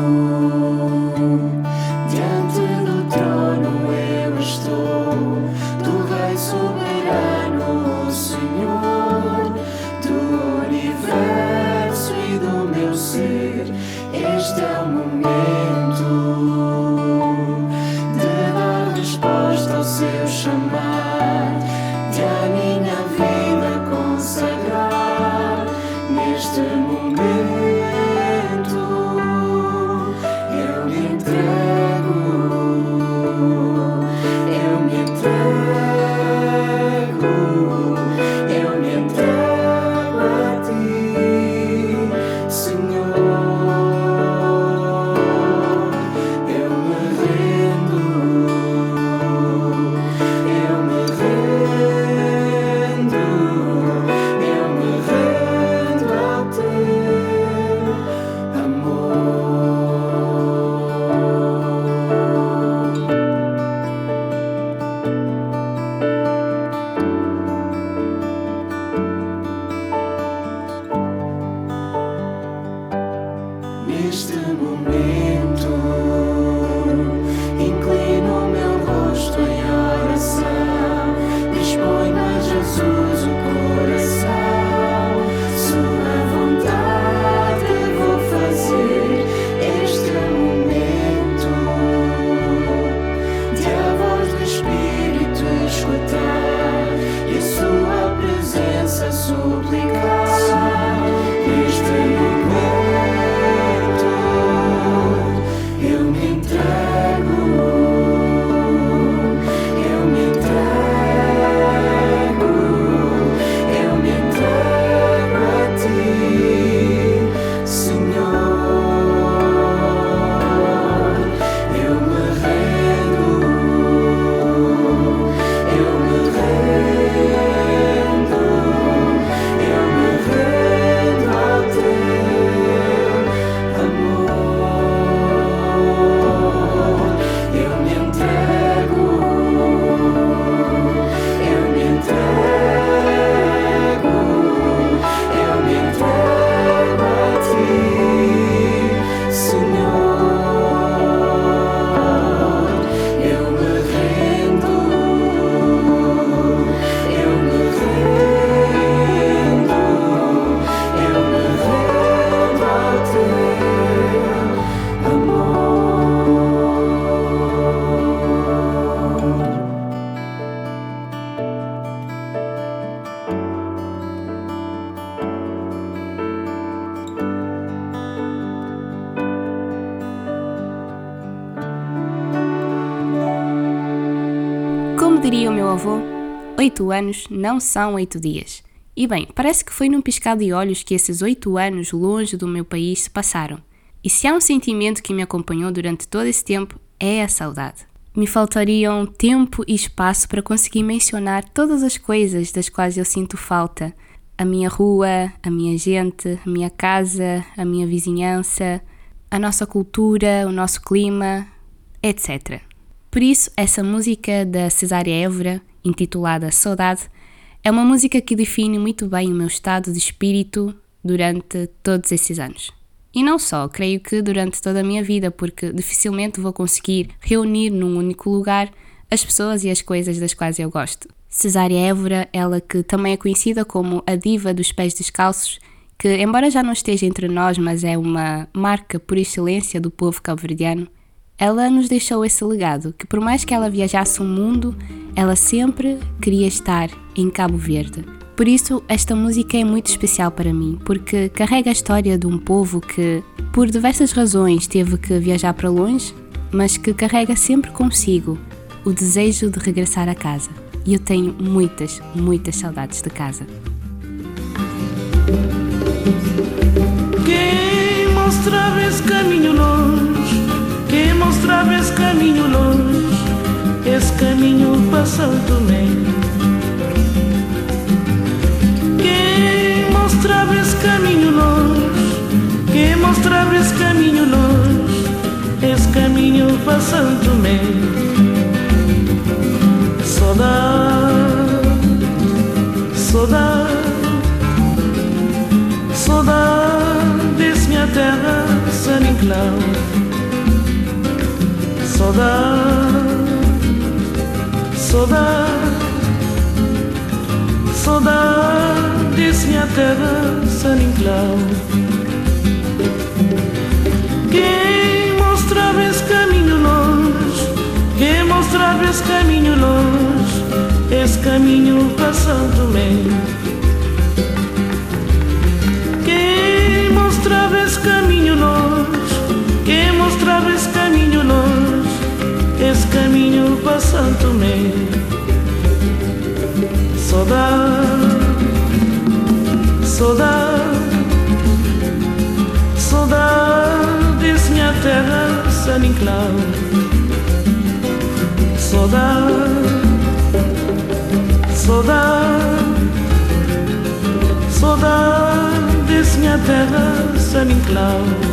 oito 186.73 186.91
anos 186.91 187.27
não 187.29 187.59
são 187.59 187.93
oito 187.93 188.19
dias. 188.19 188.63
E 188.97 189.05
bem, 189.05 189.27
parece 189.35 189.63
que 189.63 189.71
foi 189.71 189.87
num 189.87 190.01
piscar 190.01 190.35
de 190.35 190.51
olhos 190.51 190.81
que 190.81 190.95
esses 190.95 191.21
oito 191.21 191.55
anos 191.55 191.91
longe 191.91 192.35
do 192.35 192.47
meu 192.47 192.65
país 192.65 193.03
se 193.03 193.09
passaram. 193.11 193.59
E 194.03 194.09
se 194.09 194.25
há 194.25 194.33
um 194.33 194.41
sentimento 194.41 195.03
que 195.03 195.13
me 195.13 195.21
acompanhou 195.21 195.71
durante 195.71 196.07
todo 196.07 196.25
esse 196.25 196.43
tempo, 196.43 196.79
é 196.99 197.23
a 197.23 197.27
saudade. 197.27 197.85
Me 198.15 198.25
faltariam 198.25 199.05
tempo 199.05 199.63
e 199.67 199.75
espaço 199.75 200.27
para 200.27 200.41
conseguir 200.41 200.81
mencionar 200.81 201.47
todas 201.49 201.83
as 201.83 201.95
coisas 201.95 202.51
das 202.51 202.69
quais 202.69 202.97
eu 202.97 203.05
sinto 203.05 203.37
falta. 203.37 203.93
A 204.35 204.43
minha 204.43 204.67
rua, 204.67 205.31
a 205.43 205.51
minha 205.51 205.77
gente, 205.77 206.39
a 206.43 206.49
minha 206.49 206.71
casa, 206.71 207.45
a 207.55 207.63
minha 207.63 207.85
vizinhança, 207.85 208.81
a 209.29 209.37
nossa 209.37 209.67
cultura, 209.67 210.45
o 210.47 210.51
nosso 210.51 210.81
clima, 210.81 211.47
etc. 212.01 212.61
Por 213.11 213.21
isso, 213.21 213.51
essa 213.55 213.83
música 213.83 214.43
da 214.43 214.71
Cesária 214.71 215.13
Évora, 215.13 215.61
intitulada 215.83 216.51
Saudade, 216.51 217.09
é 217.63 217.71
uma 217.71 217.83
música 217.83 218.19
que 218.19 218.35
define 218.35 218.77
muito 218.77 219.07
bem 219.07 219.31
o 219.31 219.35
meu 219.35 219.47
estado 219.47 219.91
de 219.91 219.97
espírito 219.97 220.75
durante 221.03 221.67
todos 221.81 222.11
esses 222.11 222.39
anos. 222.39 222.71
E 223.13 223.23
não 223.23 223.37
só, 223.37 223.67
creio 223.67 223.99
que 223.99 224.21
durante 224.21 224.61
toda 224.61 224.79
a 224.79 224.83
minha 224.83 225.03
vida, 225.03 225.29
porque 225.29 225.71
dificilmente 225.71 226.41
vou 226.41 226.51
conseguir 226.51 227.09
reunir 227.19 227.69
num 227.69 227.97
único 227.97 228.29
lugar 228.29 228.71
as 229.09 229.23
pessoas 229.23 229.63
e 229.63 229.69
as 229.69 229.81
coisas 229.81 230.17
das 230.19 230.33
quais 230.33 230.57
eu 230.57 230.69
gosto. 230.69 231.07
Cesária 231.29 231.79
Évora, 231.79 232.27
ela 232.33 232.59
que 232.59 232.81
também 232.83 233.13
é 233.13 233.17
conhecida 233.17 233.63
como 233.63 234.03
a 234.05 234.15
diva 234.15 234.53
dos 234.53 234.71
pés 234.71 234.93
descalços, 234.93 235.59
que 235.97 236.17
embora 236.17 236.49
já 236.49 236.63
não 236.63 236.73
esteja 236.73 237.05
entre 237.05 237.27
nós, 237.27 237.57
mas 237.57 237.83
é 237.83 237.97
uma 237.97 238.47
marca 238.53 238.99
por 238.99 239.17
excelência 239.17 239.79
do 239.79 239.91
povo 239.91 240.21
cabo-verdiano, 240.21 240.87
ela 241.43 241.69
nos 241.69 241.89
deixou 241.89 242.23
esse 242.23 242.41
legado 242.45 242.95
que 242.97 243.05
por 243.05 243.19
mais 243.19 243.43
que 243.43 243.53
ela 243.53 243.69
viajasse 243.69 244.21
o 244.21 244.23
mundo, 244.23 244.73
ela 245.13 245.35
sempre 245.35 245.99
queria 246.21 246.47
estar 246.47 246.89
em 247.17 247.29
Cabo 247.29 247.57
Verde. 247.57 248.05
Por 248.33 248.47
isso, 248.47 248.81
esta 248.87 249.13
música 249.13 249.57
é 249.57 249.63
muito 249.65 249.87
especial 249.87 250.31
para 250.31 250.53
mim, 250.53 250.79
porque 250.85 251.27
carrega 251.27 251.69
a 251.69 251.73
história 251.73 252.17
de 252.17 252.25
um 252.25 252.39
povo 252.39 252.79
que, 252.79 253.21
por 253.51 253.69
diversas 253.69 254.13
razões, 254.13 254.67
teve 254.67 254.97
que 254.97 255.19
viajar 255.19 255.53
para 255.53 255.69
longe, 255.69 256.15
mas 256.49 256.77
que 256.77 256.93
carrega 256.93 257.35
sempre 257.35 257.71
consigo 257.71 258.39
o 258.85 258.93
desejo 258.93 259.51
de 259.51 259.59
regressar 259.59 260.07
a 260.07 260.15
casa. 260.15 260.49
E 260.85 260.93
eu 260.93 260.99
tenho 260.99 261.35
muitas, 261.37 262.01
muitas 262.15 262.55
saudades 262.55 263.01
de 263.01 263.09
casa. 263.09 263.45
Quem 267.25 268.13
mostrava 268.13 268.81
esse 268.81 269.03
caminho 269.03 269.51
longe, 269.51 270.22
quem 271.13 271.19
mostrava 271.19 271.75
esse 271.75 271.91
caminho 271.93 272.47
longe, 272.47 273.15
esse 273.85 274.11
caminho 274.13 274.89
passando 274.89 275.61
meio. 275.61 276.05
Quem 278.97 279.91
mostrava 279.91 280.55
esse 280.55 280.75
caminho 280.77 281.29
longe, 281.31 282.17
quem 282.71 282.95
mostrava 282.95 283.55
esse 283.55 283.73
caminho 283.75 284.25
longe, 284.25 285.05
esse 285.61 285.87
caminho 285.89 286.47
passando 286.65 287.35
meio. 287.41 287.93
Saudade, 290.03 291.13
saudade. 292.95 293.73
Saudades, 295.93 297.67
minha 297.67 297.87
terra, 297.87 298.45
San 298.71 299.01
Inclau 299.01 299.72
Saudade, 302.03 302.99
saudade 304.75 305.51
Saudades, 307.73 309.45
minha 309.45 309.65
terra, 309.67 310.41
San 310.45 310.75
Inclau 310.81 311.37
Quem 314.29 315.17
mostrava 315.17 315.81
esse 315.85 316.03
caminho 316.03 316.57
longe 316.61 317.47
Quem 317.97 318.25
mostrava 318.25 318.83
esse 318.83 319.03
caminho 319.03 319.55
longe 319.57 320.43
Esse 320.91 321.19
caminho 321.19 321.89
passando 321.97 322.69
meio 322.73 323.43
mostrava 327.23 327.57
esse 327.63 327.79
caminho 327.79 328.35
longe, 328.35 329.15
quem 329.65 329.91
mostrava 329.93 330.51
esse 330.51 330.67
caminho 330.69 331.23
longe, 331.23 331.62
esse 332.71 332.87
caminho 332.87 333.57
passando 333.57 334.33
me. 334.33 334.71
Saudade, 336.97 338.07
saudade, 339.85 340.63
saudade, 342.77 344.49
minha 344.51 344.73
terra, 344.81 345.43
San 345.51 345.85
Inclau. 345.85 346.31
Saudade, 348.57 349.33
saudade, 351.53 352.61
saudade, 354.49 356.17
minha 356.17 356.37
terra, 356.39 357.19
San 357.19 357.51
Inclau. 357.51 358.32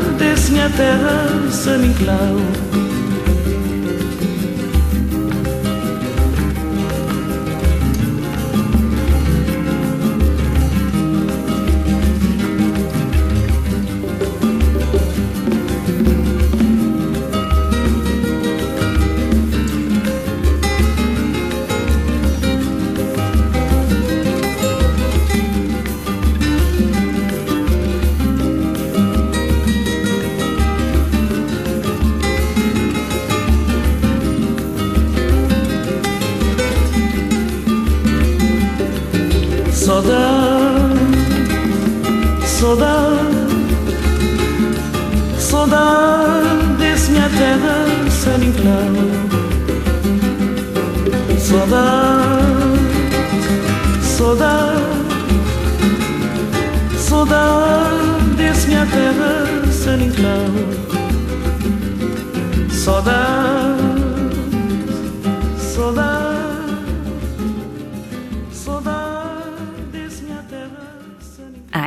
minha 0.51 0.69
terra, 0.69 1.49
San 1.49 1.83
Inclau. 1.83 2.70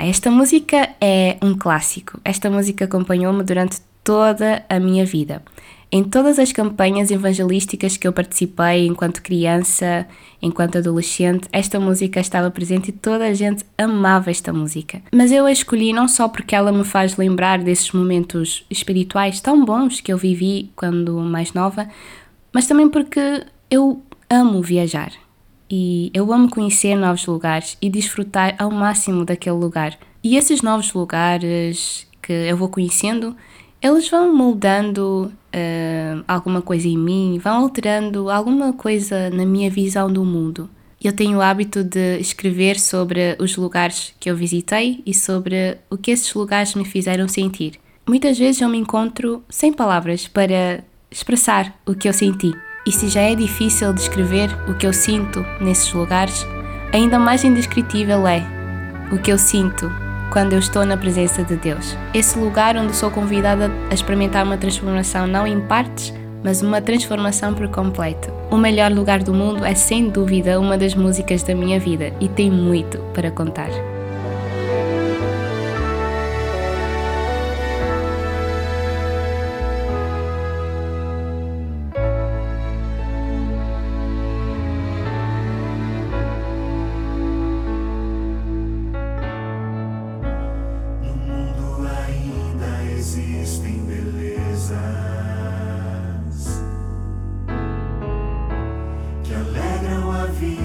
Esta 0.07 0.31
música 0.31 0.90
é 1.01 1.38
um 1.40 1.57
clássico. 1.57 2.21
Esta 2.23 2.51
música 2.51 2.85
acompanhou-me 2.85 3.43
durante 3.43 3.79
toda 4.05 4.62
a 4.69 4.79
minha 4.79 5.07
vida. 5.07 5.43
Em 5.90 6.05
todas 6.05 6.38
as 6.38 6.53
campanhas 6.53 7.11
evangelísticas 7.11 7.97
que 7.97 8.07
eu 8.07 8.12
participei 8.12 8.87
enquanto 8.87 9.23
criança, 9.23 10.07
enquanto 10.43 10.77
adolescente, 10.77 11.49
esta 11.51 11.81
música 11.81 12.21
estava 12.21 12.51
presente 12.51 12.88
e 12.88 12.93
toda 12.93 13.25
a 13.25 13.33
gente 13.33 13.64
amava 13.79 14.31
esta 14.31 14.53
música. 14.53 15.01
Mas 15.11 15.33
eu 15.33 15.47
a 15.47 15.53
escolhi 15.53 15.90
não 15.95 16.07
só 16.07 16.29
porque 16.29 16.55
ela 16.55 16.71
me 16.71 16.85
faz 16.85 17.17
lembrar 17.17 17.61
desses 17.61 17.90
momentos 17.93 18.67
espirituais 18.69 19.40
tão 19.40 19.64
bons 19.64 20.03
que 20.03 20.12
eu 20.12 20.19
vivi 20.19 20.71
quando 20.77 21.19
mais 21.21 21.55
nova, 21.55 21.88
mas 22.53 22.67
também 22.67 22.90
porque 22.90 23.43
eu 23.71 24.03
amo 24.29 24.61
viajar 24.61 25.24
e 25.70 26.11
eu 26.14 26.33
amo 26.33 26.48
conhecer 26.48 26.94
novos 26.96 27.27
lugares 27.27 27.77
e 27.81 27.88
desfrutar 27.88 28.55
ao 28.59 28.70
máximo 28.70 29.24
daquele 29.24 29.57
lugar. 29.57 29.98
E 30.22 30.37
esses 30.37 30.62
novos 30.62 30.92
lugares 30.92 32.07
que 32.22 32.33
eu 32.33 32.57
vou 32.57 32.68
conhecendo, 32.68 33.37
eles 33.83 34.09
vão 34.09 34.35
moldando 34.35 35.31
uh, 35.55 36.24
alguma 36.27 36.62
coisa 36.62 36.88
em 36.88 36.96
mim, 36.96 37.38
vão 37.42 37.62
alterando 37.62 38.31
alguma 38.31 38.72
coisa 38.72 39.29
na 39.31 39.44
minha 39.44 39.70
visão 39.70 40.11
do 40.11 40.24
mundo. 40.24 40.70
Eu 41.03 41.12
tenho 41.12 41.37
o 41.37 41.42
hábito 41.42 41.85
de 41.85 42.18
escrever 42.18 42.81
sobre 42.81 43.37
os 43.38 43.57
lugares 43.57 44.14
que 44.18 44.31
eu 44.31 44.35
visitei 44.35 45.03
e 45.05 45.12
sobre 45.12 45.77
o 45.90 45.98
que 45.98 46.11
esses 46.11 46.33
lugares 46.33 46.74
me 46.74 46.85
fizeram 46.87 47.29
sentir. 47.29 47.79
Muitas 48.07 48.38
vezes 48.38 48.62
eu 48.62 48.68
me 48.70 48.79
encontro 48.79 49.42
sem 49.50 49.70
palavras 49.70 50.27
para 50.27 50.83
expressar 51.11 51.79
o 51.87 51.94
que 51.94 52.09
eu 52.09 52.12
senti. 52.14 52.53
E 52.87 52.92
se 52.92 53.09
já 53.09 53.23
é 53.23 53.35
difícil 53.35 53.92
descrever 53.92 54.51
o 54.68 54.75
que 54.75 54.87
eu 54.87 54.92
sinto 54.92 55.44
nesses 55.61 55.92
lugares, 55.92 56.47
ainda 56.92 57.18
mais 57.18 57.42
indescritível 57.42 58.27
é 58.27 58.44
o 59.11 59.18
que 59.18 59.33
eu 59.33 59.38
sinto 59.38 59.90
quando 60.31 60.53
eu 60.53 60.59
estou 60.59 60.85
na 60.85 60.97
presença 60.97 61.42
de 61.42 61.57
Deus. 61.57 61.97
Esse 62.12 62.38
lugar 62.38 62.77
onde 62.77 62.94
sou 62.94 63.11
convidada 63.11 63.70
a 63.90 63.94
experimentar 63.94 64.44
uma 64.44 64.59
transformação 64.59 65.27
não 65.27 65.47
em 65.47 65.61
partes, 65.61 66.12
mas 66.42 66.61
uma 66.61 66.83
transformação 66.83 67.55
por 67.55 67.68
completo. 67.68 68.31
O 68.51 68.57
melhor 68.59 68.92
lugar 68.92 69.23
do 69.23 69.33
mundo 69.33 69.64
é 69.64 69.75
sem 69.75 70.11
dúvida 70.11 70.61
uma 70.61 70.77
das 70.77 70.94
músicas 70.94 71.42
da 71.42 71.55
minha 71.55 71.81
vida 71.81 72.12
e 72.20 72.29
tem 72.29 72.51
muito 72.51 72.99
para 73.14 73.31
contar. 73.31 73.70
Fico 100.39 100.65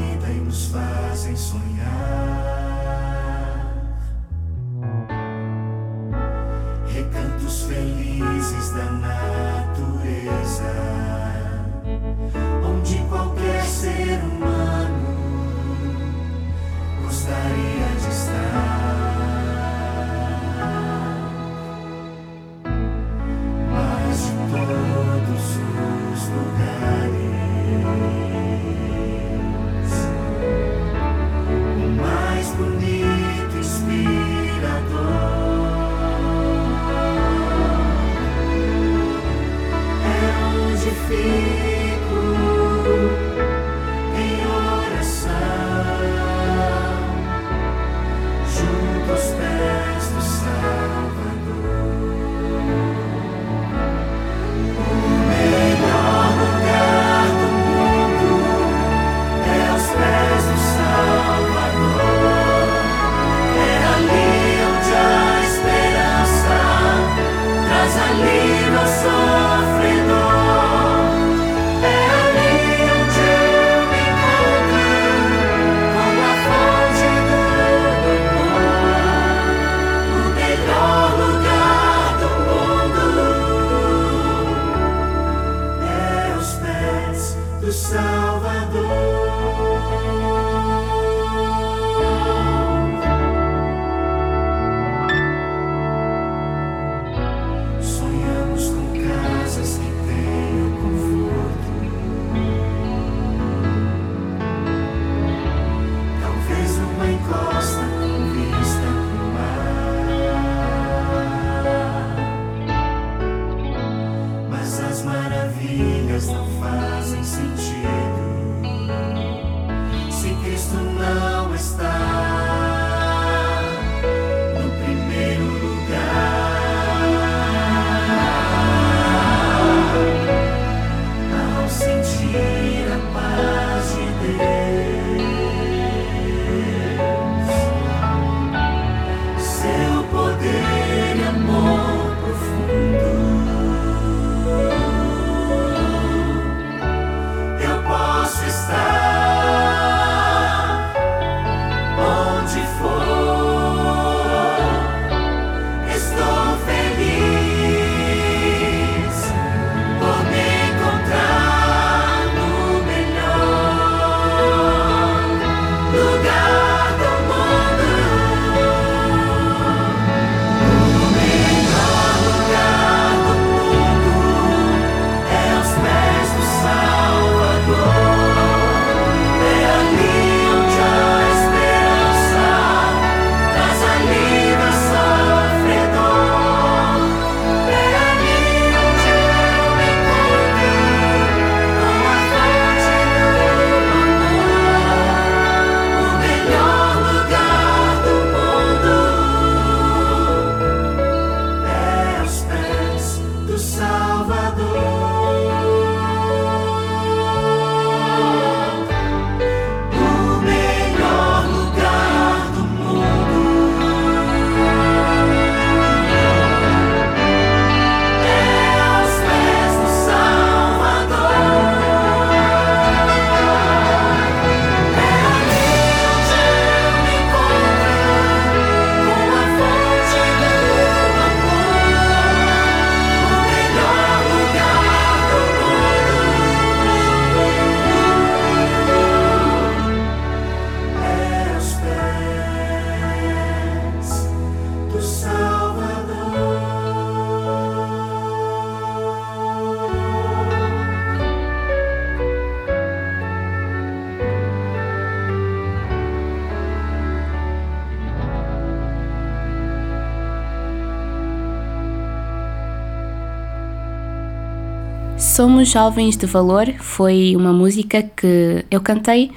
Somos 265.59 265.73
Jovens 265.73 266.15
de 266.15 266.25
Valor 266.25 266.73
foi 266.79 267.35
uma 267.35 267.51
música 267.51 268.01
que 268.01 268.63
eu 268.71 268.79
cantei 268.79 269.29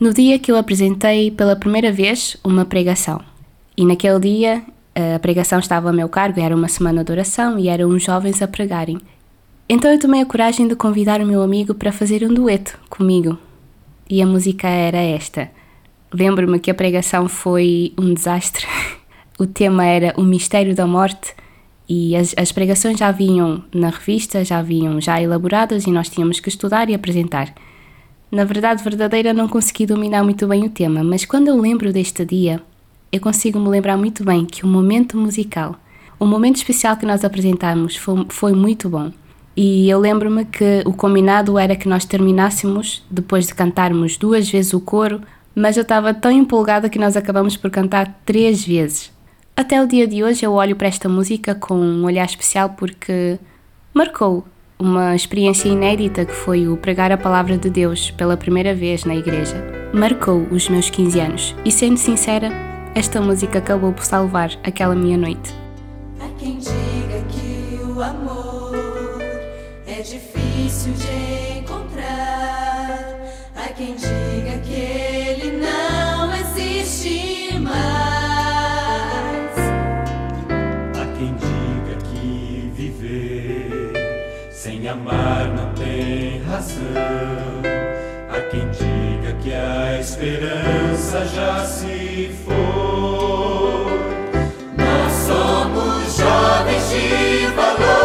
no 0.00 0.14
dia 0.14 0.38
que 0.38 0.50
eu 0.50 0.56
apresentei 0.56 1.30
pela 1.30 1.54
primeira 1.54 1.92
vez 1.92 2.34
uma 2.42 2.64
pregação. 2.64 3.20
E 3.76 3.84
naquele 3.84 4.18
dia 4.18 4.62
a 5.14 5.18
pregação 5.18 5.58
estava 5.58 5.90
a 5.90 5.92
meu 5.92 6.08
cargo, 6.08 6.40
era 6.40 6.56
uma 6.56 6.68
semana 6.68 7.04
de 7.04 7.12
oração 7.12 7.58
e 7.58 7.68
eram 7.68 7.90
uns 7.90 8.02
jovens 8.02 8.40
a 8.40 8.48
pregarem. 8.48 8.98
Então 9.68 9.90
eu 9.92 9.98
tomei 9.98 10.22
a 10.22 10.24
coragem 10.24 10.66
de 10.66 10.74
convidar 10.74 11.20
o 11.20 11.26
meu 11.26 11.42
amigo 11.42 11.74
para 11.74 11.92
fazer 11.92 12.24
um 12.24 12.32
dueto 12.32 12.78
comigo. 12.88 13.36
E 14.08 14.22
a 14.22 14.26
música 14.26 14.68
era 14.68 15.02
esta. 15.02 15.50
Lembro-me 16.10 16.58
que 16.58 16.70
a 16.70 16.74
pregação 16.74 17.28
foi 17.28 17.92
um 17.98 18.14
desastre. 18.14 18.66
o 19.38 19.46
tema 19.46 19.84
era 19.84 20.14
o 20.16 20.22
mistério 20.22 20.74
da 20.74 20.86
morte 20.86 21.34
e 21.88 22.16
as, 22.16 22.34
as 22.36 22.50
pregações 22.52 22.98
já 22.98 23.10
vinham 23.10 23.62
na 23.74 23.90
revista, 23.90 24.44
já 24.44 24.60
vinham 24.60 25.00
já 25.00 25.20
elaboradas 25.20 25.86
e 25.86 25.90
nós 25.90 26.08
tínhamos 26.08 26.40
que 26.40 26.48
estudar 26.48 26.88
e 26.90 26.94
apresentar. 26.94 27.54
Na 28.30 28.44
verdade 28.44 28.82
verdadeira 28.82 29.32
não 29.32 29.48
consegui 29.48 29.86
dominar 29.86 30.24
muito 30.24 30.46
bem 30.48 30.64
o 30.64 30.70
tema, 30.70 31.04
mas 31.04 31.24
quando 31.24 31.48
eu 31.48 31.60
lembro 31.60 31.92
deste 31.92 32.24
dia, 32.24 32.60
eu 33.12 33.20
consigo 33.20 33.60
me 33.60 33.68
lembrar 33.68 33.96
muito 33.96 34.24
bem 34.24 34.44
que 34.44 34.64
o 34.64 34.68
momento 34.68 35.16
musical, 35.16 35.76
o 36.18 36.26
momento 36.26 36.56
especial 36.56 36.96
que 36.96 37.06
nós 37.06 37.24
apresentamos 37.24 37.96
foi, 37.96 38.26
foi 38.28 38.52
muito 38.52 38.88
bom. 38.88 39.12
E 39.56 39.88
eu 39.88 39.98
lembro-me 39.98 40.44
que 40.44 40.82
o 40.84 40.92
combinado 40.92 41.58
era 41.58 41.76
que 41.76 41.88
nós 41.88 42.04
terminássemos 42.04 43.02
depois 43.10 43.46
de 43.46 43.54
cantarmos 43.54 44.18
duas 44.18 44.50
vezes 44.50 44.74
o 44.74 44.80
coro, 44.80 45.22
mas 45.54 45.78
eu 45.78 45.82
estava 45.82 46.12
tão 46.12 46.30
empolgada 46.30 46.90
que 46.90 46.98
nós 46.98 47.16
acabamos 47.16 47.56
por 47.56 47.70
cantar 47.70 48.20
três 48.26 48.62
vezes. 48.66 49.15
Até 49.56 49.82
o 49.82 49.86
dia 49.86 50.06
de 50.06 50.22
hoje 50.22 50.44
eu 50.44 50.52
olho 50.52 50.76
para 50.76 50.86
esta 50.86 51.08
música 51.08 51.54
com 51.54 51.74
um 51.74 52.04
olhar 52.04 52.26
especial 52.26 52.70
porque 52.76 53.38
marcou 53.94 54.44
uma 54.78 55.16
experiência 55.16 55.68
inédita 55.68 56.26
que 56.26 56.34
foi 56.34 56.68
o 56.68 56.76
pregar 56.76 57.10
a 57.10 57.16
palavra 57.16 57.56
de 57.56 57.70
Deus 57.70 58.10
pela 58.10 58.36
primeira 58.36 58.74
vez 58.74 59.04
na 59.04 59.16
igreja. 59.16 59.56
Marcou 59.94 60.46
os 60.50 60.68
meus 60.68 60.90
15 60.90 61.20
anos 61.20 61.56
e, 61.64 61.72
sendo 61.72 61.96
sincera, 61.96 62.50
esta 62.94 63.18
música 63.18 63.58
acabou 63.58 63.94
por 63.94 64.04
salvar 64.04 64.50
aquela 64.62 64.94
minha 64.94 65.16
noite. 65.16 65.54
Há 66.20 66.28
quem 66.38 66.58
diga 66.58 67.24
que 67.30 67.82
o 67.82 68.02
amor 68.02 68.56
difícil 70.02 70.92
de 70.92 71.15
não 85.54 85.72
tem 85.74 86.42
razão. 86.42 87.62
Há 88.30 88.40
quem 88.50 88.68
diga 88.70 89.32
que 89.42 89.52
a 89.52 90.00
esperança 90.00 91.24
já 91.26 91.64
se 91.64 92.30
foi. 92.44 92.56
Nós 94.76 95.12
somos 95.26 96.16
jovens 96.16 96.90
de 96.90 97.46
valor, 97.54 97.95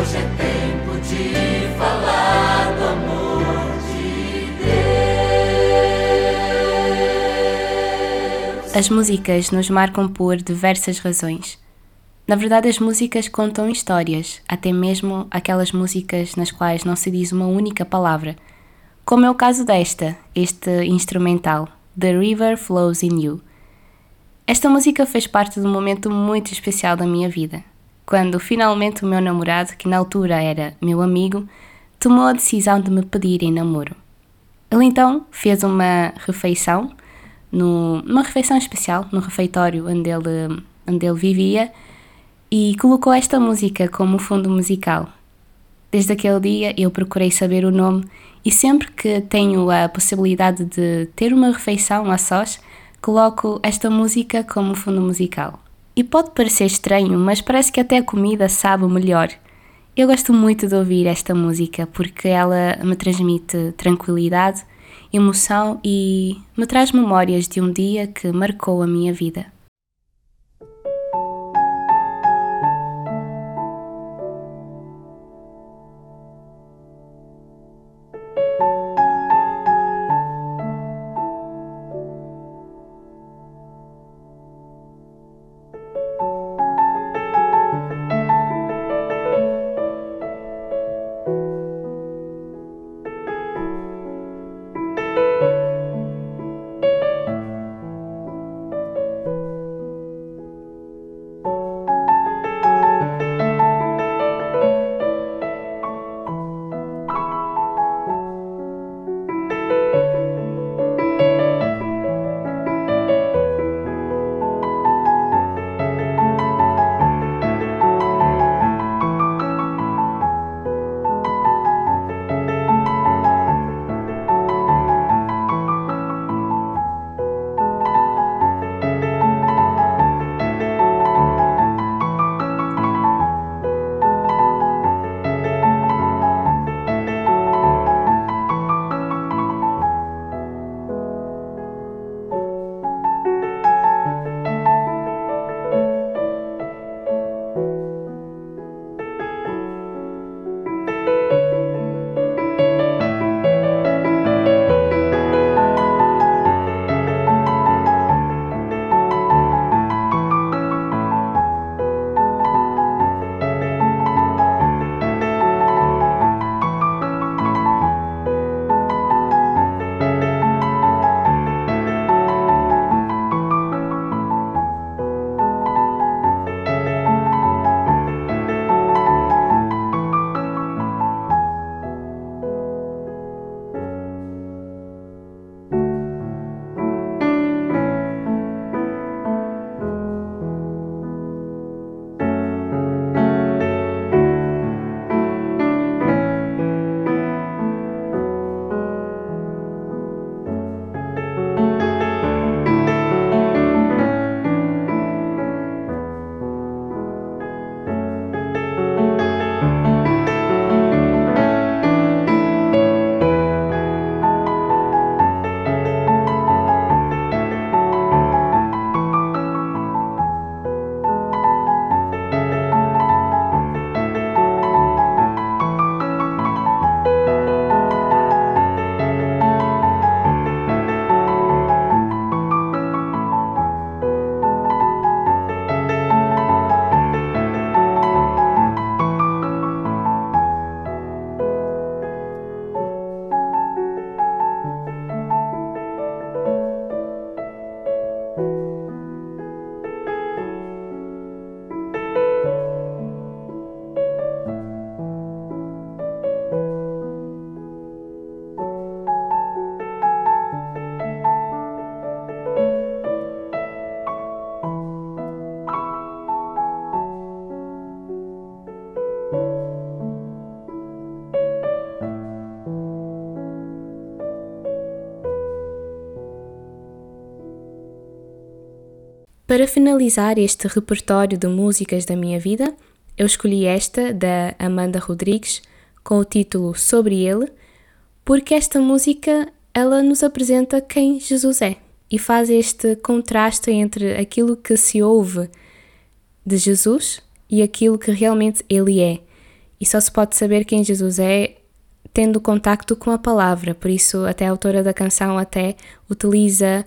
Hoje 0.00 0.16
é 0.16 0.22
tempo 0.22 0.96
de 1.06 1.76
falar 1.76 2.74
do 2.74 2.84
amor 2.84 3.44
de 3.92 4.46
Deus. 8.64 8.74
As 8.74 8.88
músicas 8.88 9.50
nos 9.50 9.68
marcam 9.68 10.08
por 10.08 10.38
diversas 10.38 10.98
razões. 11.00 11.58
Na 12.26 12.34
verdade, 12.34 12.66
as 12.66 12.78
músicas 12.78 13.28
contam 13.28 13.68
histórias, 13.68 14.40
até 14.48 14.72
mesmo 14.72 15.26
aquelas 15.30 15.70
músicas 15.70 16.34
nas 16.34 16.50
quais 16.50 16.82
não 16.82 16.96
se 16.96 17.10
diz 17.10 17.30
uma 17.30 17.48
única 17.48 17.84
palavra, 17.84 18.36
como 19.04 19.26
é 19.26 19.30
o 19.30 19.34
caso 19.34 19.66
desta, 19.66 20.16
este 20.34 20.82
instrumental, 20.86 21.68
The 21.98 22.18
River 22.18 22.56
Flows 22.56 23.02
in 23.02 23.20
You. 23.20 23.42
Esta 24.46 24.70
música 24.70 25.04
fez 25.04 25.26
parte 25.26 25.60
de 25.60 25.66
um 25.66 25.70
momento 25.70 26.10
muito 26.10 26.54
especial 26.54 26.96
da 26.96 27.04
minha 27.04 27.28
vida, 27.28 27.62
quando 28.10 28.40
finalmente 28.40 29.04
o 29.04 29.06
meu 29.06 29.20
namorado, 29.20 29.76
que 29.76 29.88
na 29.88 29.98
altura 29.98 30.42
era 30.42 30.74
meu 30.82 31.00
amigo, 31.00 31.48
tomou 32.00 32.24
a 32.24 32.32
decisão 32.32 32.80
de 32.80 32.90
me 32.90 33.04
pedir 33.04 33.40
em 33.44 33.52
namoro. 33.52 33.94
Ele 34.68 34.84
então 34.84 35.24
fez 35.30 35.62
uma 35.62 36.12
refeição, 36.26 36.90
no, 37.52 38.02
uma 38.04 38.22
refeição 38.22 38.56
especial, 38.56 39.06
no 39.12 39.20
refeitório 39.20 39.88
onde 39.88 40.10
ele, 40.10 40.60
onde 40.88 41.06
ele 41.06 41.16
vivia, 41.16 41.70
e 42.50 42.74
colocou 42.80 43.12
esta 43.12 43.38
música 43.38 43.88
como 43.88 44.18
fundo 44.18 44.50
musical. 44.50 45.08
Desde 45.92 46.12
aquele 46.12 46.40
dia 46.40 46.74
eu 46.76 46.90
procurei 46.90 47.30
saber 47.30 47.64
o 47.64 47.70
nome 47.70 48.04
e 48.44 48.50
sempre 48.50 48.90
que 48.90 49.20
tenho 49.20 49.70
a 49.70 49.88
possibilidade 49.88 50.64
de 50.64 51.06
ter 51.14 51.32
uma 51.32 51.52
refeição 51.52 52.10
a 52.10 52.18
sós, 52.18 52.60
coloco 53.00 53.60
esta 53.62 53.88
música 53.88 54.42
como 54.42 54.74
fundo 54.74 55.00
musical. 55.00 55.60
E 56.00 56.02
pode 56.02 56.30
parecer 56.30 56.64
estranho, 56.64 57.18
mas 57.18 57.42
parece 57.42 57.70
que 57.70 57.78
até 57.78 57.98
a 57.98 58.02
comida 58.02 58.48
sabe 58.48 58.86
melhor. 58.86 59.28
Eu 59.94 60.06
gosto 60.06 60.32
muito 60.32 60.66
de 60.66 60.74
ouvir 60.74 61.06
esta 61.06 61.34
música 61.34 61.86
porque 61.86 62.26
ela 62.26 62.78
me 62.82 62.96
transmite 62.96 63.74
tranquilidade, 63.76 64.64
emoção 65.12 65.78
e 65.84 66.38
me 66.56 66.64
traz 66.66 66.90
memórias 66.90 67.46
de 67.46 67.60
um 67.60 67.70
dia 67.70 68.06
que 68.06 68.32
marcou 68.32 68.80
a 68.82 68.86
minha 68.86 69.12
vida. 69.12 69.44
Para 279.50 279.66
finalizar 279.66 280.38
este 280.38 280.68
repertório 280.68 281.36
de 281.36 281.48
músicas 281.48 282.04
da 282.04 282.14
minha 282.14 282.38
vida, 282.38 282.72
eu 283.18 283.26
escolhi 283.26 283.64
esta 283.64 284.14
da 284.14 284.54
Amanda 284.56 285.00
Rodrigues 285.00 285.60
com 286.04 286.20
o 286.20 286.24
título 286.24 286.72
Sobre 286.78 287.24
Ele, 287.24 287.50
porque 288.24 288.54
esta 288.54 288.78
música 288.78 289.48
ela 289.74 290.04
nos 290.04 290.22
apresenta 290.22 290.80
quem 290.80 291.18
Jesus 291.18 291.62
é 291.62 291.78
e 292.08 292.16
faz 292.16 292.48
este 292.48 292.94
contraste 292.94 293.72
entre 293.72 294.16
aquilo 294.16 294.56
que 294.56 294.76
se 294.76 295.02
ouve 295.02 295.50
de 296.46 296.56
Jesus 296.56 297.20
e 297.50 297.60
aquilo 297.60 297.98
que 297.98 298.12
realmente 298.12 298.64
ele 298.68 299.00
é. 299.00 299.18
E 299.80 299.84
só 299.84 299.98
se 299.98 300.12
pode 300.12 300.36
saber 300.36 300.64
quem 300.64 300.84
Jesus 300.84 301.18
é 301.18 301.56
tendo 302.14 302.40
contacto 302.40 302.94
com 302.94 303.10
a 303.10 303.18
palavra, 303.18 303.74
por 303.74 303.90
isso 303.90 304.24
até 304.26 304.46
a 304.46 304.50
autora 304.52 304.84
da 304.84 304.94
canção 304.94 305.36
até 305.36 305.74
utiliza 306.08 306.84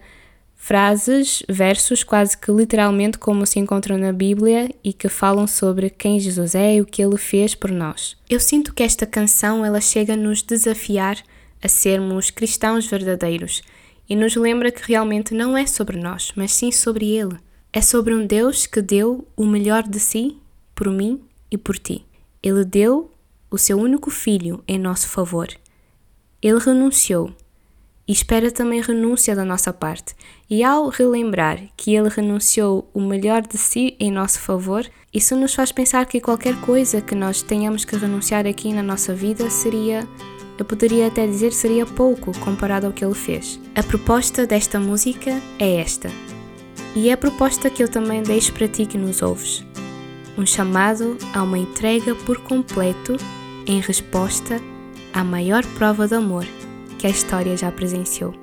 frases, 0.63 1.43
versos 1.49 2.05
quase 2.05 2.37
que 2.37 2.49
literalmente 2.49 3.17
como 3.17 3.45
se 3.45 3.59
encontram 3.59 3.97
na 3.97 4.13
Bíblia 4.13 4.73
e 4.81 4.93
que 4.93 5.09
falam 5.09 5.45
sobre 5.45 5.89
quem 5.89 6.21
Jesus 6.21 6.55
é 6.55 6.75
e 6.75 6.81
o 6.81 6.85
que 6.85 7.03
ele 7.03 7.17
fez 7.17 7.53
por 7.53 7.69
nós. 7.69 8.15
Eu 8.29 8.39
sinto 8.39 8.73
que 8.73 8.81
esta 8.81 9.05
canção 9.05 9.65
ela 9.65 9.81
chega 9.81 10.13
a 10.13 10.17
nos 10.17 10.41
desafiar 10.41 11.21
a 11.61 11.67
sermos 11.67 12.29
cristãos 12.29 12.85
verdadeiros 12.87 13.61
e 14.07 14.15
nos 14.15 14.37
lembra 14.37 14.71
que 14.71 14.87
realmente 14.87 15.33
não 15.33 15.57
é 15.57 15.67
sobre 15.67 15.97
nós, 15.99 16.31
mas 16.33 16.53
sim 16.53 16.71
sobre 16.71 17.11
ele. 17.11 17.35
É 17.73 17.81
sobre 17.81 18.15
um 18.15 18.25
Deus 18.25 18.65
que 18.65 18.81
deu 18.81 19.27
o 19.35 19.45
melhor 19.45 19.83
de 19.83 19.99
si 19.99 20.37
por 20.73 20.89
mim 20.89 21.19
e 21.51 21.57
por 21.57 21.77
ti. 21.77 22.05
Ele 22.41 22.63
deu 22.63 23.11
o 23.51 23.57
seu 23.57 23.77
único 23.77 24.09
filho 24.09 24.63
em 24.65 24.79
nosso 24.79 25.09
favor. 25.09 25.49
Ele 26.41 26.59
renunciou 26.59 27.35
e 28.07 28.11
espera 28.11 28.51
também 28.51 28.81
renúncia 28.81 29.35
da 29.35 29.45
nossa 29.45 29.71
parte. 29.71 30.13
E 30.49 30.63
ao 30.63 30.89
relembrar 30.89 31.59
que 31.75 31.95
ele 31.95 32.09
renunciou 32.09 32.89
o 32.93 33.01
melhor 33.01 33.41
de 33.41 33.57
si 33.57 33.95
em 33.99 34.11
nosso 34.11 34.39
favor, 34.39 34.85
isso 35.13 35.35
nos 35.35 35.53
faz 35.53 35.71
pensar 35.71 36.05
que 36.05 36.19
qualquer 36.19 36.59
coisa 36.61 37.01
que 37.01 37.15
nós 37.15 37.41
tenhamos 37.41 37.85
que 37.85 37.95
renunciar 37.95 38.45
aqui 38.45 38.73
na 38.73 38.83
nossa 38.83 39.13
vida 39.13 39.49
seria, 39.49 40.07
eu 40.57 40.65
poderia 40.65 41.07
até 41.07 41.25
dizer, 41.25 41.53
seria 41.53 41.85
pouco 41.85 42.37
comparado 42.39 42.87
ao 42.87 42.93
que 42.93 43.03
ele 43.03 43.15
fez. 43.15 43.59
A 43.75 43.81
proposta 43.81 44.45
desta 44.45 44.79
música 44.79 45.41
é 45.57 45.75
esta. 45.75 46.09
E 46.95 47.09
é 47.09 47.13
a 47.13 47.17
proposta 47.17 47.69
que 47.69 47.81
eu 47.81 47.87
também 47.87 48.21
deixo 48.21 48.53
para 48.53 48.67
ti 48.67 48.85
que 48.85 48.97
nos 48.97 49.21
ouves. 49.21 49.63
Um 50.37 50.45
chamado 50.45 51.17
a 51.33 51.41
uma 51.41 51.57
entrega 51.57 52.15
por 52.15 52.39
completo 52.41 53.17
em 53.65 53.79
resposta 53.79 54.59
à 55.13 55.23
maior 55.23 55.63
prova 55.77 56.07
de 56.07 56.15
amor 56.15 56.45
que 57.03 57.07
a 57.07 57.09
história 57.09 57.57
já 57.57 57.69
presenciou. 57.69 58.33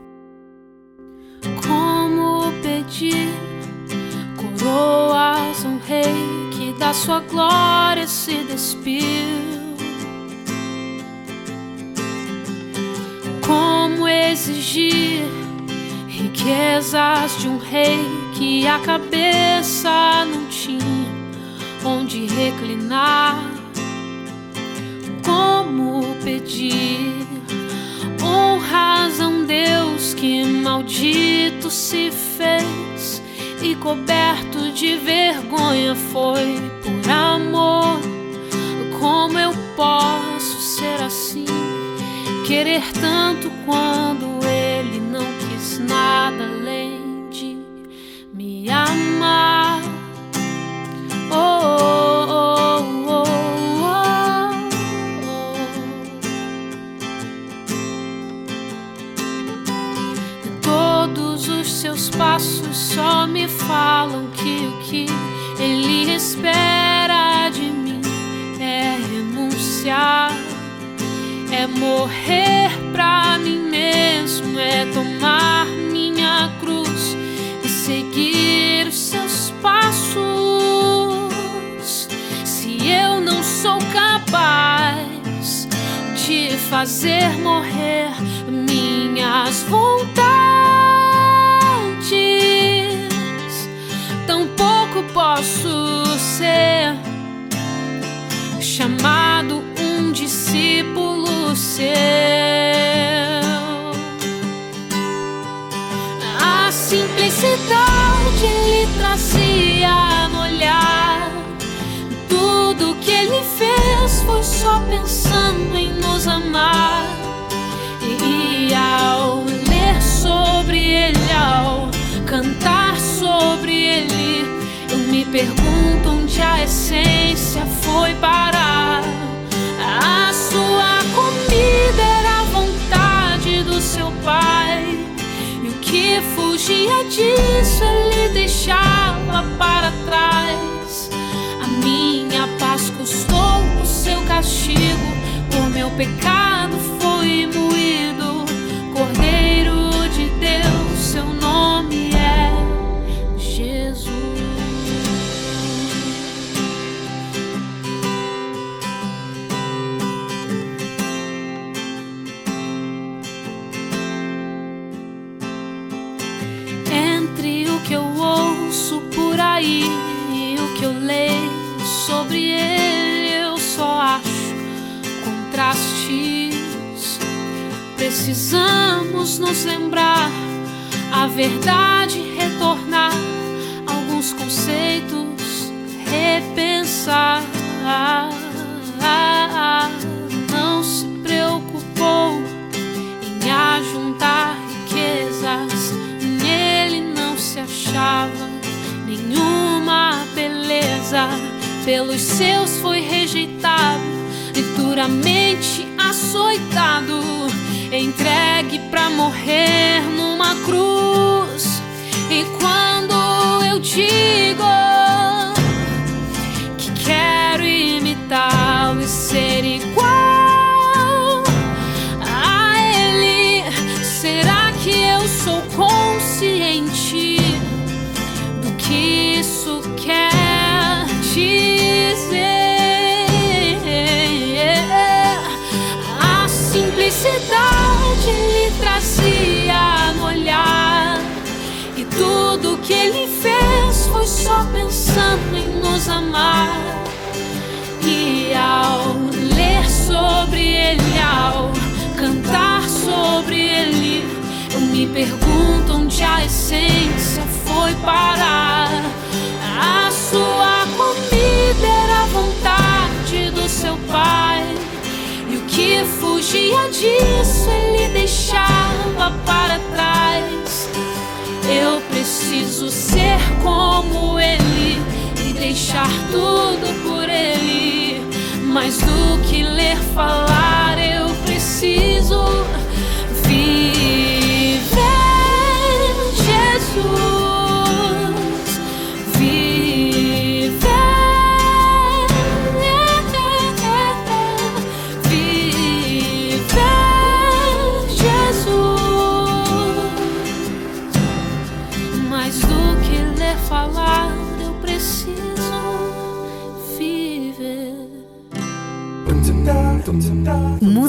Como 1.67 2.53
pedir 2.61 3.31
coroas 4.37 5.65
a 5.65 5.69
um 5.69 5.79
rei 5.79 6.15
que 6.53 6.79
da 6.79 6.93
sua 6.93 7.21
glória 7.21 8.07
se 8.07 8.45
despiu? 8.45 9.03
Como 13.47 14.07
exigir 14.07 15.25
riquezas 16.07 17.39
de 17.39 17.49
um 17.49 17.57
rei 17.57 18.05
que 18.35 18.67
a 18.67 18.79
cabeça 18.81 20.27
não 20.27 20.47
tinha 20.49 21.09
onde 21.83 22.27
reclinar? 22.27 23.43
como 25.25 26.03
pedir 26.25 27.40
honras 28.23 29.21
a 29.21 29.29
um 29.29 29.45
Deus 29.45 30.15
que 30.15 30.45
maldito 30.45 31.71
se 31.71 32.11
fez 32.11 33.23
e 33.63 33.75
coberto 33.75 34.73
de 34.73 34.97
vergonha 34.97 35.95
foi 35.95 36.61
por 36.83 37.11
amor. 37.11 38.01
Como 38.99 39.39
eu 39.39 39.53
posso 39.77 40.61
ser 40.61 41.03
assim, 41.03 41.47
querer 42.47 42.83
tanto 42.93 43.51
quando 43.65 44.41
ele 44.47 45.01
não 45.01 45.25
quis 45.39 45.79
nada 45.79 46.47
seus 62.01 62.09
passos 62.17 62.77
só 62.95 63.27
me 63.27 63.47
falam 63.47 64.29
que 64.29 64.67
o 64.67 64.73
que 64.79 65.05
ele 65.59 66.15
espera 66.15 67.51
de 67.51 67.61
mim 67.61 68.01
é 68.59 68.97
renunciar, 68.97 70.33
é 71.53 71.67
morrer 71.67 72.71
pra 72.93 73.37
mim 73.39 73.69
mesmo, 73.71 74.59
é 74.59 74.87
tomar 74.87 75.67
minha 75.67 76.51
cruz 76.61 77.15
e 77.63 77.69
seguir 77.69 78.87
os 78.89 78.97
seus 78.97 79.53
passos. 79.61 80.17
Se 82.47 82.79
eu 82.89 83.21
não 83.21 83.43
sou 83.43 83.79
capaz 83.93 85.69
de 86.27 86.57
fazer 86.71 87.29
morrer 87.43 88.11
minhas 88.49 89.65
vontades 89.65 90.60
posso 95.13 96.05
ser 96.19 96.95
chamado 98.61 99.63
um 99.79 100.13
discípulo 100.13 101.57
seu. 101.57 101.91
A 106.41 106.71
simplicidade 106.71 108.47
lhe 108.67 108.87
trazia 108.99 110.29
no 110.29 110.43
olhar. 110.43 111.31
Tudo 112.29 112.97
que 113.01 113.11
ele 113.11 113.43
fez 113.59 114.23
foi 114.23 114.43
só 114.43 114.81
pensando 114.81 115.77
em 115.77 115.93
nos 115.95 116.27
amar. 116.29 117.05
E 118.03 118.73
ao 118.75 119.45
ler 119.45 120.01
sobre 120.03 120.79
ele, 120.79 121.33
ao 121.33 121.91
cantar 122.27 122.80
pergunto 125.31 126.09
onde 126.09 126.43
a 126.43 126.65
essência 126.65 127.65
foi 127.83 128.15
parar. 128.17 129.03
A 130.03 130.33
sua 130.33 130.99
comida 131.15 132.03
era 132.03 132.41
a 132.41 132.45
vontade 132.45 133.63
do 133.63 133.81
seu 133.81 134.11
pai. 134.25 135.07
E 135.63 135.69
o 135.69 135.73
que 135.75 136.21
fugia 136.35 137.05
disso 137.05 137.85
ele 137.85 138.33
deixava 138.33 139.45
para 139.57 139.93
trás. 140.05 141.11
A 141.63 141.67
minha 141.85 142.49
paz 142.59 142.91
custou 142.91 143.63
o 143.81 143.87
seu 143.87 144.21
castigo. 144.23 145.11
Por 145.51 145.71
meu 145.71 145.91
pecado 145.91 146.77
foi 147.01 147.47
moído. 147.47 148.45
Cordeiro 148.93 149.91
de 150.13 150.29
Deus, 150.41 150.99
seu 150.99 151.27
nome 151.27 152.10
Precisamos 178.23 179.39
nos 179.39 179.65
lembrar 179.65 180.31
a 181.11 181.27
verdade, 181.27 182.21
retornar 182.37 183.13
alguns 183.87 184.35
conceitos, 184.35 185.73
repensar. 186.05 187.43
Não 190.53 190.85
se 190.85 191.07
preocupou 191.23 192.43
em 193.23 193.51
ajuntar 193.51 194.55
riquezas, 194.69 195.95
nele 196.43 197.01
não 197.01 197.39
se 197.39 197.59
achava 197.59 198.51
nenhuma 199.07 200.27
beleza. 200.35 201.27
Pelos 201.87 202.21
seus 202.21 202.77
foi 202.81 203.01
rejeitado 203.01 204.05
e 204.55 204.61
duramente 204.77 205.89
açoitado, 205.97 207.19
entregue 207.93 208.79
para 208.91 209.11
morrer 209.11 210.03
numa 210.17 210.55
cruz. 210.65 211.83
E 212.31 212.45
quando 212.59 213.15
eu 213.65 213.81
digo 213.81 214.65
que 216.79 216.91
quero 217.05 217.65
imitá-lo 217.65 219.01
e 219.01 219.09
ser 219.09 219.65
igual 219.65 219.90
pensando 244.81 245.57
em 245.57 245.69
nos 245.81 246.09
amar. 246.09 246.81
E 248.03 248.53
ao 248.55 249.15
ler 249.55 249.89
sobre 249.91 250.61
ele, 250.61 251.19
ao 251.19 251.71
cantar 252.17 252.83
sobre 252.89 253.61
ele, 253.61 254.25
eu 254.73 254.81
me 254.81 255.07
pergunto 255.07 255.93
onde 255.95 256.23
a 256.23 256.45
essência 256.45 257.43
foi 257.65 257.95
parar. 257.97 258.91
A 259.79 260.11
sua 260.11 260.87
comida 260.97 261.87
era 261.87 262.23
a 262.23 262.27
vontade 262.27 263.51
do 263.51 263.69
seu 263.69 263.97
pai. 264.11 264.65
E 265.49 265.57
o 265.57 265.61
que 265.63 266.05
fugia 266.19 266.89
disso 266.89 267.69
ele 267.69 268.09
deixava 268.15 269.31
para 269.45 269.79
trás. 269.95 270.80
Eu 271.73 272.01
preciso 272.11 272.91
ser 272.91 273.39
como 273.63 274.39
ele 274.39 275.01
e 275.49 275.53
deixar 275.53 276.11
tudo 276.31 277.03
por 277.03 277.29
ele. 277.29 278.21
Mais 278.65 278.99
do 278.99 279.41
que 279.49 279.63
ler, 279.63 279.97
falar, 280.15 280.99
eu 280.99 281.29
preciso 281.45 282.45
viver 283.45 284.00